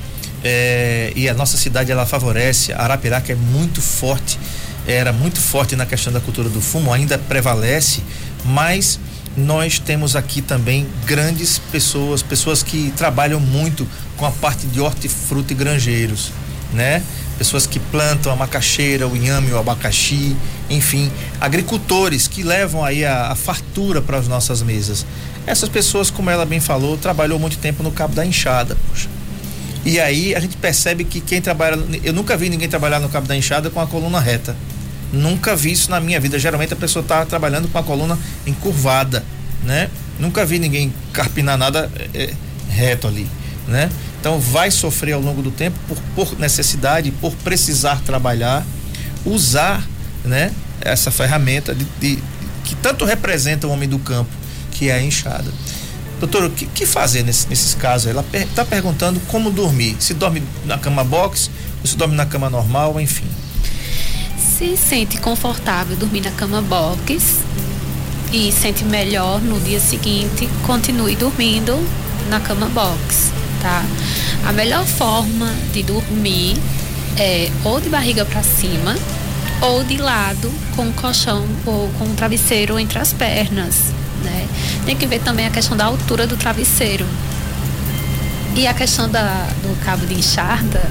é, 0.43 1.11
e 1.15 1.27
a 1.27 1.33
nossa 1.33 1.57
cidade 1.57 1.91
ela 1.91 2.05
favorece, 2.05 2.71
a 2.73 2.81
Arapiraca 2.81 3.31
é 3.31 3.35
muito 3.35 3.81
forte, 3.81 4.39
era 4.87 5.11
muito 5.11 5.39
forte 5.39 5.75
na 5.75 5.85
questão 5.85 6.11
da 6.11 6.19
cultura 6.19 6.49
do 6.49 6.61
fumo, 6.61 6.93
ainda 6.93 7.17
prevalece, 7.17 8.01
mas 8.45 8.99
nós 9.35 9.79
temos 9.79 10.15
aqui 10.15 10.41
também 10.41 10.87
grandes 11.05 11.59
pessoas, 11.71 12.21
pessoas 12.21 12.63
que 12.63 12.91
trabalham 12.95 13.39
muito 13.39 13.87
com 14.17 14.25
a 14.25 14.31
parte 14.31 14.65
de 14.67 14.79
hortifruti 14.79 15.53
e 15.53 15.55
granjeiros, 15.55 16.31
né? 16.73 17.01
Pessoas 17.37 17.65
que 17.65 17.79
plantam 17.79 18.33
a 18.33 18.35
macaxeira, 18.35 19.07
o 19.07 19.15
inhame, 19.15 19.51
o 19.51 19.57
abacaxi, 19.57 20.35
enfim, 20.69 21.09
agricultores 21.39 22.27
que 22.27 22.43
levam 22.43 22.83
aí 22.83 23.05
a, 23.05 23.31
a 23.31 23.35
fartura 23.35 24.01
para 24.01 24.17
as 24.17 24.27
nossas 24.27 24.61
mesas. 24.61 25.05
Essas 25.49 25.67
pessoas, 25.67 26.11
como 26.11 26.29
ela 26.29 26.45
bem 26.45 26.59
falou, 26.59 26.95
trabalhou 26.95 27.39
muito 27.39 27.57
tempo 27.57 27.81
no 27.81 27.91
cabo 27.91 28.13
da 28.13 28.23
enxada, 28.23 28.77
poxa. 28.87 29.09
E 29.83 29.99
aí 29.99 30.35
a 30.35 30.39
gente 30.39 30.55
percebe 30.55 31.03
que 31.03 31.19
quem 31.19 31.41
trabalha, 31.41 31.75
eu 32.03 32.13
nunca 32.13 32.37
vi 32.37 32.49
ninguém 32.49 32.69
trabalhar 32.69 32.99
no 32.99 33.09
cabo 33.09 33.25
da 33.25 33.35
enxada 33.35 33.67
com 33.67 33.81
a 33.81 33.87
coluna 33.87 34.19
reta. 34.19 34.55
Nunca 35.11 35.55
vi 35.55 35.71
isso 35.71 35.89
na 35.89 35.99
minha 35.99 36.19
vida. 36.19 36.37
Geralmente 36.37 36.73
a 36.73 36.75
pessoa 36.75 37.01
está 37.01 37.25
trabalhando 37.25 37.67
com 37.67 37.79
a 37.79 37.81
coluna 37.81 38.15
encurvada, 38.45 39.25
né? 39.63 39.89
Nunca 40.19 40.45
vi 40.45 40.59
ninguém 40.59 40.93
carpinar 41.11 41.57
nada 41.57 41.91
é, 42.13 42.25
é, 42.25 42.33
reto 42.69 43.07
ali, 43.07 43.27
né? 43.67 43.89
Então 44.19 44.39
vai 44.39 44.69
sofrer 44.69 45.13
ao 45.13 45.21
longo 45.21 45.41
do 45.41 45.49
tempo 45.49 45.79
por, 45.87 45.97
por 46.13 46.39
necessidade, 46.39 47.09
por 47.09 47.33
precisar 47.37 48.01
trabalhar, 48.01 48.63
usar, 49.25 49.83
né? 50.23 50.51
Essa 50.79 51.09
ferramenta 51.09 51.73
de, 51.73 51.87
de, 51.99 52.21
que 52.63 52.75
tanto 52.75 53.03
representa 53.03 53.65
o 53.65 53.71
homem 53.71 53.89
do 53.89 53.97
campo 53.97 54.38
que 54.79 54.89
é 54.89 54.93
a 54.93 55.03
enxada. 55.03 55.51
Doutor, 56.21 56.45
o 56.45 56.49
que, 56.49 56.65
que 56.65 56.85
fazer 56.85 57.23
nesse, 57.23 57.49
nesses 57.49 57.75
casos? 57.75 58.07
Ela 58.07 58.25
está 58.33 58.63
per, 58.63 58.81
perguntando 58.81 59.19
como 59.27 59.51
dormir. 59.51 59.97
Se 59.99 60.13
dorme 60.13 60.41
na 60.65 60.77
cama 60.77 61.03
box, 61.03 61.51
se 61.83 61.97
dorme 61.97 62.15
na 62.15 62.25
cama 62.25 62.49
normal, 62.49 62.99
enfim. 62.99 63.27
Se 64.37 64.77
sente 64.77 65.17
confortável 65.17 65.97
dormir 65.97 66.21
na 66.21 66.31
cama 66.31 66.61
box 66.61 67.39
e 68.31 68.51
sente 68.53 68.85
melhor 68.85 69.41
no 69.41 69.59
dia 69.59 69.81
seguinte, 69.81 70.47
continue 70.65 71.15
dormindo 71.15 71.77
na 72.29 72.39
cama 72.39 72.67
box, 72.67 73.31
tá? 73.61 73.83
A 74.45 74.53
melhor 74.53 74.85
forma 74.85 75.53
de 75.73 75.83
dormir 75.83 76.55
é 77.17 77.49
ou 77.65 77.81
de 77.81 77.89
barriga 77.89 78.23
para 78.23 78.43
cima 78.43 78.95
ou 79.61 79.83
de 79.83 79.97
lado 79.97 80.49
com 80.75 80.87
o 80.87 80.93
colchão 80.93 81.45
ou 81.65 81.89
com 81.97 82.05
o 82.05 82.13
travesseiro 82.15 82.79
entre 82.79 82.97
as 82.97 83.11
pernas 83.11 83.99
né? 84.23 84.47
Tem 84.85 84.95
que 84.95 85.05
ver 85.05 85.19
também 85.19 85.45
a 85.47 85.49
questão 85.49 85.75
da 85.75 85.85
altura 85.85 86.25
do 86.27 86.37
travesseiro. 86.37 87.05
E 88.55 88.67
a 88.67 88.73
questão 88.73 89.09
da, 89.09 89.47
do 89.61 89.75
cabo 89.85 90.05
de 90.05 90.15
enxada, 90.15 90.81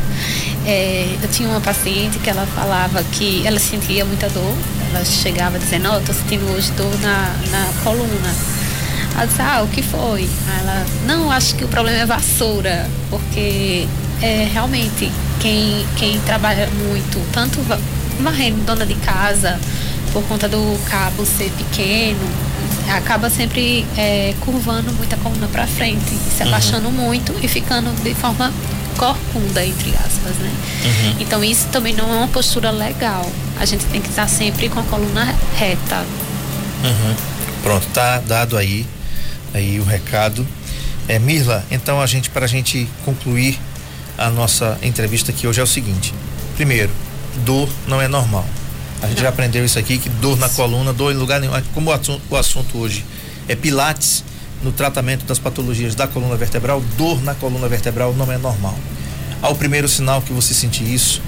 É, 0.67 1.17
eu 1.23 1.29
tinha 1.31 1.49
uma 1.49 1.63
paciente 1.63 2.19
que 2.19 2.29
ela 2.29 2.47
falava 2.47 3.03
que 3.13 3.47
ela 3.47 3.59
sentia 3.59 4.05
muita 4.05 4.29
dor. 4.29 4.55
Ela 4.91 5.03
chegava 5.03 5.59
dizendo, 5.59 5.89
ó, 5.89 5.97
oh, 5.97 6.01
tô 6.01 6.13
sentindo 6.13 6.45
hoje 6.53 6.71
dor 6.73 6.93
na, 7.01 7.33
na 7.51 7.73
coluna. 7.83 8.35
Ela 9.15 9.25
disse, 9.25 9.41
ah, 9.41 9.63
o 9.63 9.69
que 9.69 9.83
foi? 9.83 10.29
Ela, 10.61 10.87
não, 11.07 11.31
acho 11.31 11.55
que 11.55 11.65
o 11.65 11.69
problema 11.69 12.01
é 12.01 12.07
vassoura, 12.07 12.87
porque 13.09 13.89
é 14.21 14.47
realmente 14.53 15.11
quem, 15.41 15.87
quem 15.97 16.21
trabalha 16.21 16.69
muito, 16.87 17.19
tanto 17.33 17.65
varrendo 18.21 18.61
dona 18.67 18.85
de 18.85 18.95
casa, 18.97 19.59
por 20.13 20.23
conta 20.25 20.49
do 20.49 20.79
cabo 20.85 21.25
ser 21.25 21.51
pequeno, 21.53 22.29
acaba 22.89 23.31
sempre 23.31 23.87
é, 23.97 24.35
curvando 24.41 24.93
muito 24.93 25.15
a 25.15 25.19
coluna 25.19 25.47
para 25.49 25.67
frente, 25.67 26.11
se 26.11 26.43
uhum. 26.43 26.49
abaixando 26.49 26.89
uhum. 26.89 26.95
muito 26.95 27.35
e 27.43 27.49
ficando 27.49 27.91
de 28.03 28.15
forma 28.15 28.53
corcunda, 28.97 29.65
entre 29.65 29.91
aspas, 29.91 30.37
né? 30.37 30.51
Uhum. 30.85 31.17
Então 31.21 31.45
isso 31.45 31.67
também 31.69 31.95
não 31.95 32.13
é 32.13 32.17
uma 32.17 32.29
postura 32.29 32.71
legal. 32.71 33.31
A 33.59 33.65
gente 33.65 33.85
tem 33.87 34.01
que 34.01 34.09
estar 34.09 34.29
sempre 34.29 34.69
com 34.69 34.81
a 34.81 34.83
coluna 34.85 35.35
reta. 35.57 36.05
Uhum. 36.85 37.15
Pronto, 37.63 37.87
tá 37.89 38.19
dado 38.19 38.57
aí, 38.57 38.87
aí 39.55 39.79
o 39.79 39.85
recado. 39.85 40.47
É, 41.07 41.19
Mirla, 41.19 41.65
então 41.71 42.01
a 42.01 42.07
gente, 42.07 42.29
para 42.29 42.45
a 42.45 42.49
gente 42.49 42.89
concluir 43.05 43.59
a 44.19 44.29
nossa 44.29 44.77
entrevista 44.83 45.31
aqui 45.31 45.47
hoje 45.47 45.61
é 45.61 45.63
o 45.63 45.67
seguinte. 45.67 46.13
Primeiro, 46.57 46.91
dor 47.45 47.69
não 47.87 48.03
é 48.03 48.09
normal. 48.09 48.45
A 49.03 49.07
gente 49.07 49.21
já 49.21 49.29
aprendeu 49.29 49.65
isso 49.65 49.79
aqui, 49.79 49.99
que 49.99 50.09
dor 50.09 50.37
na 50.39 50.49
coluna, 50.49 50.93
dor 50.93 51.13
em 51.13 51.17
lugar 51.17 51.41
nenhum. 51.41 51.53
Como 51.73 51.91
o 51.91 51.93
assunto, 51.93 52.23
o 52.29 52.37
assunto 52.37 52.79
hoje 52.79 53.05
é 53.47 53.55
pilates, 53.55 54.25
no 54.63 54.73
tratamento 54.73 55.25
das 55.25 55.39
patologias 55.39 55.95
da 55.95 56.07
coluna 56.07 56.37
vertebral, 56.37 56.83
dor 56.97 57.23
na 57.23 57.35
coluna 57.35 57.69
vertebral 57.69 58.15
não 58.15 58.31
é 58.31 58.39
normal. 58.39 58.77
Ao 59.41 59.55
primeiro 59.55 59.89
sinal 59.89 60.21
que 60.21 60.33
você 60.33 60.53
sentir 60.53 60.83
isso, 60.83 61.23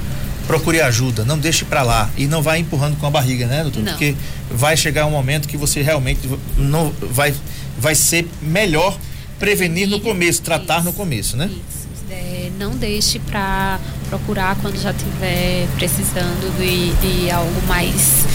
procure 0.47 0.81
ajuda, 0.81 1.25
não 1.25 1.39
deixe 1.39 1.65
para 1.65 1.83
lá 1.83 2.11
e 2.17 2.27
não 2.27 2.43
vá 2.43 2.59
empurrando 2.59 2.97
com 2.97 3.07
a 3.07 3.11
barriga, 3.11 3.47
né, 3.47 3.63
doutor? 3.63 3.85
Não. 3.85 3.93
Porque 3.93 4.17
vai 4.51 4.77
chegar 4.77 5.07
um 5.07 5.11
momento 5.11 5.47
que 5.47 5.57
você 5.57 5.81
realmente 5.81 6.29
não 6.57 6.93
vai 7.01 7.33
vai 7.79 7.95
ser 7.95 8.29
melhor 8.43 8.99
prevenir 9.39 9.89
no 9.89 10.01
começo, 10.01 10.43
tratar 10.43 10.79
isso, 10.79 10.87
no 10.87 10.93
começo, 10.93 11.37
né? 11.37 11.49
Isso 11.49 11.89
é, 12.11 12.51
não 12.59 12.73
deixe 12.73 13.21
para 13.21 13.79
procurar 14.11 14.57
quando 14.57 14.77
já 14.77 14.91
estiver 14.91 15.69
precisando 15.77 16.53
de, 16.59 16.93
de 16.95 17.31
algo 17.31 17.63
mais 17.67 18.27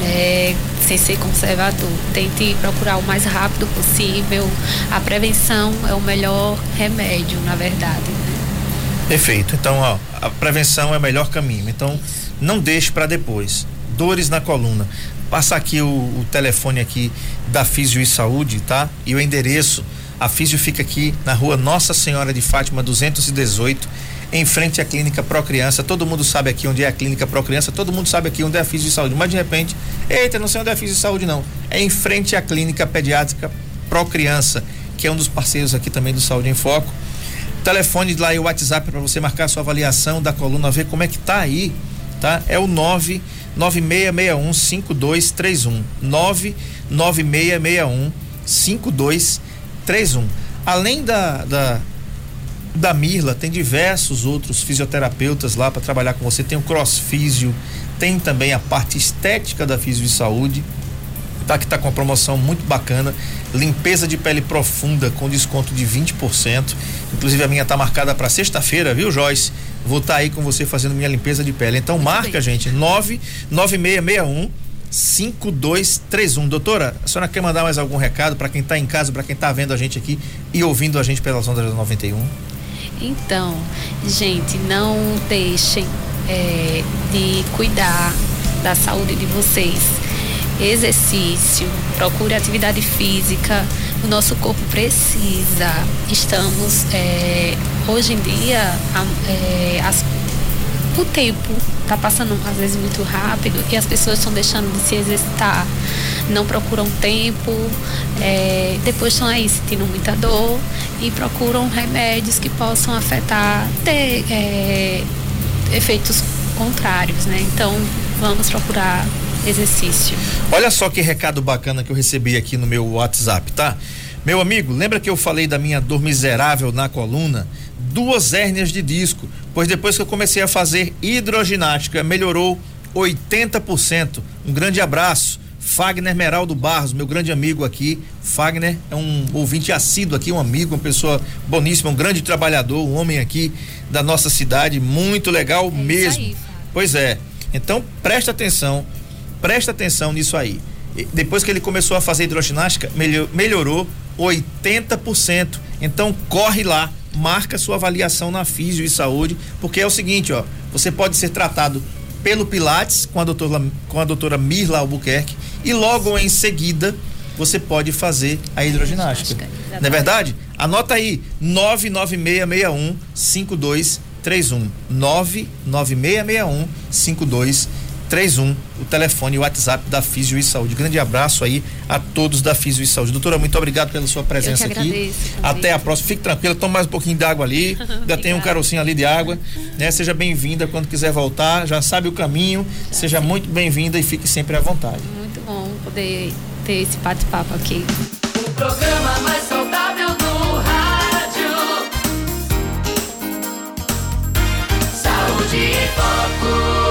né, 0.00 0.56
sem 0.80 0.96
ser 0.96 1.18
conservador. 1.18 1.90
Tente 2.14 2.56
procurar 2.60 2.96
o 2.96 3.02
mais 3.02 3.24
rápido 3.24 3.66
possível. 3.74 4.48
A 4.90 5.00
prevenção 5.00 5.74
é 5.88 5.94
o 5.94 6.00
melhor 6.00 6.56
remédio, 6.76 7.40
na 7.40 7.56
verdade. 7.56 8.08
Né? 8.08 9.06
Perfeito. 9.08 9.56
Então, 9.56 9.78
ó, 9.78 9.98
a 10.22 10.30
prevenção 10.30 10.94
é 10.94 10.98
o 10.98 11.00
melhor 11.00 11.28
caminho. 11.28 11.68
Então, 11.68 11.98
não 12.40 12.60
deixe 12.60 12.92
para 12.92 13.06
depois. 13.06 13.66
Dores 13.96 14.28
na 14.28 14.40
coluna. 14.40 14.86
Passa 15.28 15.56
aqui 15.56 15.80
o, 15.82 15.86
o 15.86 16.26
telefone 16.30 16.78
aqui 16.78 17.10
da 17.48 17.64
Físio 17.64 18.00
e 18.00 18.06
Saúde, 18.06 18.60
tá? 18.60 18.88
E 19.04 19.14
o 19.14 19.20
endereço 19.20 19.84
a 20.18 20.28
Físio 20.30 20.58
fica 20.58 20.80
aqui 20.80 21.14
na 21.26 21.34
rua 21.34 21.56
Nossa 21.58 21.92
Senhora 21.92 22.32
de 22.32 22.40
Fátima 22.40 22.82
218, 22.82 23.86
em 24.32 24.44
frente 24.44 24.80
à 24.80 24.84
Clínica 24.84 25.22
Pro 25.22 25.42
Criança. 25.42 25.82
Todo 25.82 26.06
mundo 26.06 26.24
sabe 26.24 26.50
aqui 26.50 26.68
onde 26.68 26.84
é 26.84 26.86
a 26.86 26.92
Clínica 26.92 27.26
Pro 27.26 27.42
Criança, 27.42 27.72
todo 27.72 27.92
mundo 27.92 28.08
sabe 28.08 28.28
aqui 28.28 28.44
onde 28.44 28.56
é 28.56 28.60
a 28.60 28.64
de 28.64 28.90
Saúde. 28.90 29.14
Mas 29.14 29.30
de 29.30 29.36
repente, 29.36 29.76
eita, 30.08 30.38
não 30.38 30.48
sei 30.48 30.60
onde 30.60 30.70
é 30.70 30.72
a 30.72 30.76
Físio 30.76 30.94
de 30.94 31.00
Saúde, 31.00 31.26
não. 31.26 31.44
É 31.70 31.80
em 31.80 31.88
frente 31.88 32.36
à 32.36 32.42
Clínica 32.42 32.86
Pediátrica 32.86 33.50
Pro 33.88 34.04
Criança, 34.06 34.62
que 34.96 35.06
é 35.06 35.12
um 35.12 35.16
dos 35.16 35.28
parceiros 35.28 35.74
aqui 35.74 35.90
também 35.90 36.12
do 36.12 36.20
Saúde 36.20 36.48
em 36.48 36.54
Foco. 36.54 36.92
Telefone 37.64 38.14
lá 38.14 38.34
e 38.34 38.38
o 38.38 38.42
WhatsApp 38.42 38.90
para 38.90 39.00
você 39.00 39.18
marcar 39.18 39.48
sua 39.48 39.62
avaliação 39.62 40.22
da 40.22 40.32
coluna, 40.32 40.70
ver 40.70 40.86
como 40.86 41.02
é 41.02 41.08
que 41.08 41.18
tá 41.18 41.40
aí, 41.40 41.72
tá? 42.20 42.42
É 42.46 42.58
o 42.58 42.66
99661 42.66 44.52
5231. 44.52 45.82
99661 46.02 48.12
5231. 48.46 49.56
31. 49.86 50.26
Além 50.66 51.04
da, 51.04 51.44
da, 51.44 51.80
da 52.76 52.92
Mirla, 52.94 53.34
tem 53.34 53.50
diversos 53.50 54.24
outros 54.24 54.62
fisioterapeutas 54.62 55.56
lá 55.56 55.70
para 55.70 55.80
trabalhar 55.80 56.14
com 56.14 56.24
você. 56.24 56.42
Tem 56.42 56.56
o 56.56 56.62
crossfísio, 56.62 57.54
tem 57.98 58.18
também 58.18 58.52
a 58.52 58.58
parte 58.58 58.98
estética 58.98 59.66
da 59.66 59.78
Fisio 59.78 60.04
de 60.04 60.10
Saúde, 60.10 60.62
tá? 61.46 61.56
Que 61.58 61.66
tá 61.66 61.78
com 61.78 61.86
uma 61.88 61.92
promoção 61.92 62.36
muito 62.36 62.66
bacana. 62.66 63.14
Limpeza 63.54 64.06
de 64.06 64.16
pele 64.16 64.40
profunda 64.40 65.10
com 65.10 65.28
desconto 65.28 65.74
de 65.74 65.86
20%. 65.86 66.74
Inclusive 67.14 67.42
a 67.42 67.48
minha 67.48 67.64
tá 67.64 67.76
marcada 67.76 68.14
para 68.14 68.28
sexta-feira, 68.28 68.92
viu, 68.92 69.10
Joyce? 69.10 69.52
Vou 69.86 69.98
estar 69.98 70.14
tá 70.14 70.20
aí 70.20 70.30
com 70.30 70.42
você 70.42 70.66
fazendo 70.66 70.94
minha 70.94 71.08
limpeza 71.08 71.42
de 71.42 71.52
pele. 71.52 71.78
Então 71.78 71.96
muito 71.96 72.04
marca, 72.04 72.32
bem. 72.32 72.40
gente, 72.42 72.70
99661 72.70 74.50
5231. 74.90 76.48
Doutora, 76.48 76.96
a 77.04 77.08
senhora 77.08 77.28
quer 77.28 77.40
mandar 77.40 77.62
mais 77.62 77.78
algum 77.78 77.96
recado 77.96 78.36
para 78.36 78.48
quem 78.48 78.60
está 78.60 78.78
em 78.78 78.86
casa, 78.86 79.12
para 79.12 79.22
quem 79.22 79.34
está 79.34 79.52
vendo 79.52 79.72
a 79.72 79.76
gente 79.76 79.98
aqui 79.98 80.18
e 80.52 80.62
ouvindo 80.62 80.98
a 80.98 81.02
gente 81.02 81.20
pelas 81.20 81.46
ondas 81.48 81.64
da 81.64 81.72
91? 81.72 82.24
Então, 83.00 83.56
gente, 84.06 84.56
não 84.58 84.96
deixem 85.28 85.86
é, 86.28 86.82
de 87.12 87.44
cuidar 87.56 88.12
da 88.62 88.74
saúde 88.74 89.14
de 89.14 89.26
vocês. 89.26 89.78
Exercício, 90.60 91.68
procure 91.96 92.34
atividade 92.34 92.80
física, 92.80 93.64
o 94.02 94.06
nosso 94.06 94.34
corpo 94.36 94.60
precisa. 94.70 95.70
Estamos, 96.10 96.86
é, 96.94 97.54
hoje 97.86 98.14
em 98.14 98.20
dia, 98.20 98.74
é, 99.28 99.80
as 99.84 100.02
o 101.00 101.04
tempo 101.04 101.52
está 101.82 101.96
passando 101.96 102.38
às 102.48 102.56
vezes 102.56 102.76
muito 102.76 103.02
rápido 103.02 103.62
e 103.70 103.76
as 103.76 103.86
pessoas 103.86 104.18
estão 104.18 104.32
deixando 104.32 104.70
de 104.72 104.88
se 104.88 104.94
exercitar, 104.96 105.66
não 106.30 106.44
procuram 106.46 106.88
tempo, 107.00 107.52
é, 108.20 108.78
depois 108.84 109.12
estão 109.12 109.28
aí 109.28 109.48
sentindo 109.48 109.86
muita 109.86 110.12
dor 110.12 110.58
e 111.00 111.10
procuram 111.10 111.68
remédios 111.68 112.38
que 112.38 112.48
possam 112.48 112.94
afetar, 112.94 113.68
ter 113.84 114.24
é, 114.30 115.02
efeitos 115.72 116.22
contrários, 116.56 117.26
né? 117.26 117.44
Então 117.52 117.74
vamos 118.18 118.48
procurar 118.50 119.06
exercício. 119.46 120.16
Olha 120.50 120.70
só 120.70 120.88
que 120.90 121.00
recado 121.00 121.40
bacana 121.40 121.84
que 121.84 121.90
eu 121.90 121.96
recebi 121.96 122.36
aqui 122.36 122.56
no 122.56 122.66
meu 122.66 122.84
WhatsApp, 122.92 123.52
tá? 123.52 123.76
Meu 124.24 124.40
amigo, 124.40 124.72
lembra 124.72 124.98
que 124.98 125.08
eu 125.08 125.16
falei 125.16 125.46
da 125.46 125.56
minha 125.56 125.80
dor 125.80 126.00
miserável 126.00 126.72
na 126.72 126.88
coluna? 126.88 127.46
Duas 127.96 128.34
hérnias 128.34 128.72
de 128.72 128.82
disco, 128.82 129.26
pois 129.54 129.66
depois 129.66 129.96
que 129.96 130.02
eu 130.02 130.06
comecei 130.06 130.42
a 130.42 130.46
fazer 130.46 130.92
hidroginástica, 131.00 132.04
melhorou 132.04 132.60
80%. 132.94 134.18
Um 134.46 134.52
grande 134.52 134.82
abraço. 134.82 135.40
Fagner 135.58 136.14
Meraldo 136.14 136.54
Barros, 136.54 136.92
meu 136.92 137.06
grande 137.06 137.32
amigo 137.32 137.64
aqui. 137.64 137.98
Fagner 138.22 138.76
é 138.90 138.94
um 138.94 139.24
ouvinte 139.32 139.72
assíduo 139.72 140.14
aqui, 140.14 140.30
um 140.30 140.38
amigo, 140.38 140.74
uma 140.74 140.80
pessoa 140.80 141.22
boníssima, 141.48 141.88
um 141.88 141.94
grande 141.94 142.20
trabalhador, 142.20 142.86
um 142.86 142.96
homem 142.96 143.18
aqui 143.18 143.50
da 143.90 144.02
nossa 144.02 144.28
cidade, 144.28 144.78
muito 144.78 145.30
legal 145.30 145.68
é 145.68 145.70
mesmo. 145.70 146.22
Aí, 146.22 146.36
pois 146.74 146.94
é. 146.94 147.16
Então 147.54 147.82
presta 148.02 148.30
atenção, 148.30 148.84
presta 149.40 149.70
atenção 149.70 150.12
nisso 150.12 150.36
aí. 150.36 150.60
depois 151.14 151.42
que 151.42 151.50
ele 151.50 151.60
começou 151.60 151.96
a 151.96 152.02
fazer 152.02 152.24
hidroginástica, 152.24 152.92
melhorou 153.32 153.88
80%. 154.18 155.58
Então 155.80 156.14
corre 156.28 156.62
lá, 156.62 156.92
marca 157.14 157.58
sua 157.58 157.76
avaliação 157.76 158.30
na 158.30 158.44
Físio 158.44 158.84
e 158.84 158.90
Saúde, 158.90 159.36
porque 159.60 159.80
é 159.80 159.86
o 159.86 159.90
seguinte, 159.90 160.32
ó, 160.32 160.44
você 160.72 160.90
pode 160.90 161.16
ser 161.16 161.30
tratado 161.30 161.82
pelo 162.22 162.46
Pilates 162.46 163.06
com 163.06 163.20
a 163.20 163.24
doutora, 163.24 163.62
com 163.88 164.00
a 164.00 164.04
doutora 164.04 164.36
Mirla 164.36 164.78
Albuquerque 164.78 165.36
e 165.64 165.72
logo 165.72 166.18
em 166.18 166.28
seguida 166.28 166.94
você 167.36 167.58
pode 167.58 167.92
fazer 167.92 168.38
a 168.54 168.64
hidroginástica. 168.64 169.46
Não 169.80 169.86
é 169.86 169.90
verdade? 169.90 170.34
Anota 170.56 170.94
aí, 170.94 171.22
99661 171.40 172.96
5231. 173.14 174.70
99661 174.90 176.66
5231. 176.90 177.85
31, 178.08 178.54
o 178.80 178.84
telefone 178.84 179.36
e 179.36 179.38
o 179.38 179.42
WhatsApp 179.42 179.88
da 179.88 180.00
Físio 180.00 180.38
e 180.38 180.42
Saúde. 180.42 180.74
Grande 180.74 180.98
abraço 180.98 181.44
aí 181.44 181.62
a 181.88 181.98
todos 181.98 182.40
da 182.42 182.54
Físio 182.54 182.82
e 182.82 182.86
Saúde. 182.86 183.12
Doutora, 183.12 183.38
muito 183.38 183.56
obrigado 183.56 183.90
pela 183.90 184.06
sua 184.06 184.22
presença 184.22 184.66
aqui. 184.66 185.12
Até 185.42 185.72
a 185.72 185.78
próxima. 185.78 186.08
Fique 186.08 186.22
tranquila, 186.22 186.54
tome 186.54 186.74
mais 186.74 186.86
um 186.86 186.90
pouquinho 186.90 187.16
de 187.16 187.24
água 187.24 187.44
ali. 187.44 187.76
Ainda 188.00 188.16
tem 188.16 188.34
um 188.34 188.40
carocinho 188.40 188.80
ali 188.80 188.94
de 188.94 189.04
água. 189.04 189.38
Né? 189.78 189.90
Seja 189.90 190.14
bem-vinda 190.14 190.66
quando 190.66 190.86
quiser 190.86 191.12
voltar. 191.12 191.66
Já 191.66 191.82
sabe 191.82 192.08
o 192.08 192.12
caminho. 192.12 192.66
Já 192.88 192.94
Seja 192.96 193.20
sim. 193.20 193.26
muito 193.26 193.48
bem-vinda 193.48 193.98
e 193.98 194.02
fique 194.02 194.28
sempre 194.28 194.56
à 194.56 194.60
vontade. 194.60 195.02
Muito 195.16 195.40
bom 195.44 195.68
poder 195.84 196.32
ter 196.64 196.82
esse 196.82 196.96
bate-papo 196.98 197.54
aqui. 197.54 197.84
O 198.46 198.50
programa 198.50 199.18
mais 199.20 199.42
saudável 199.42 200.08
do 200.08 200.56
rádio. 200.56 201.86
Saúde 205.02 205.56
em 205.56 205.88
Foco. 205.94 206.85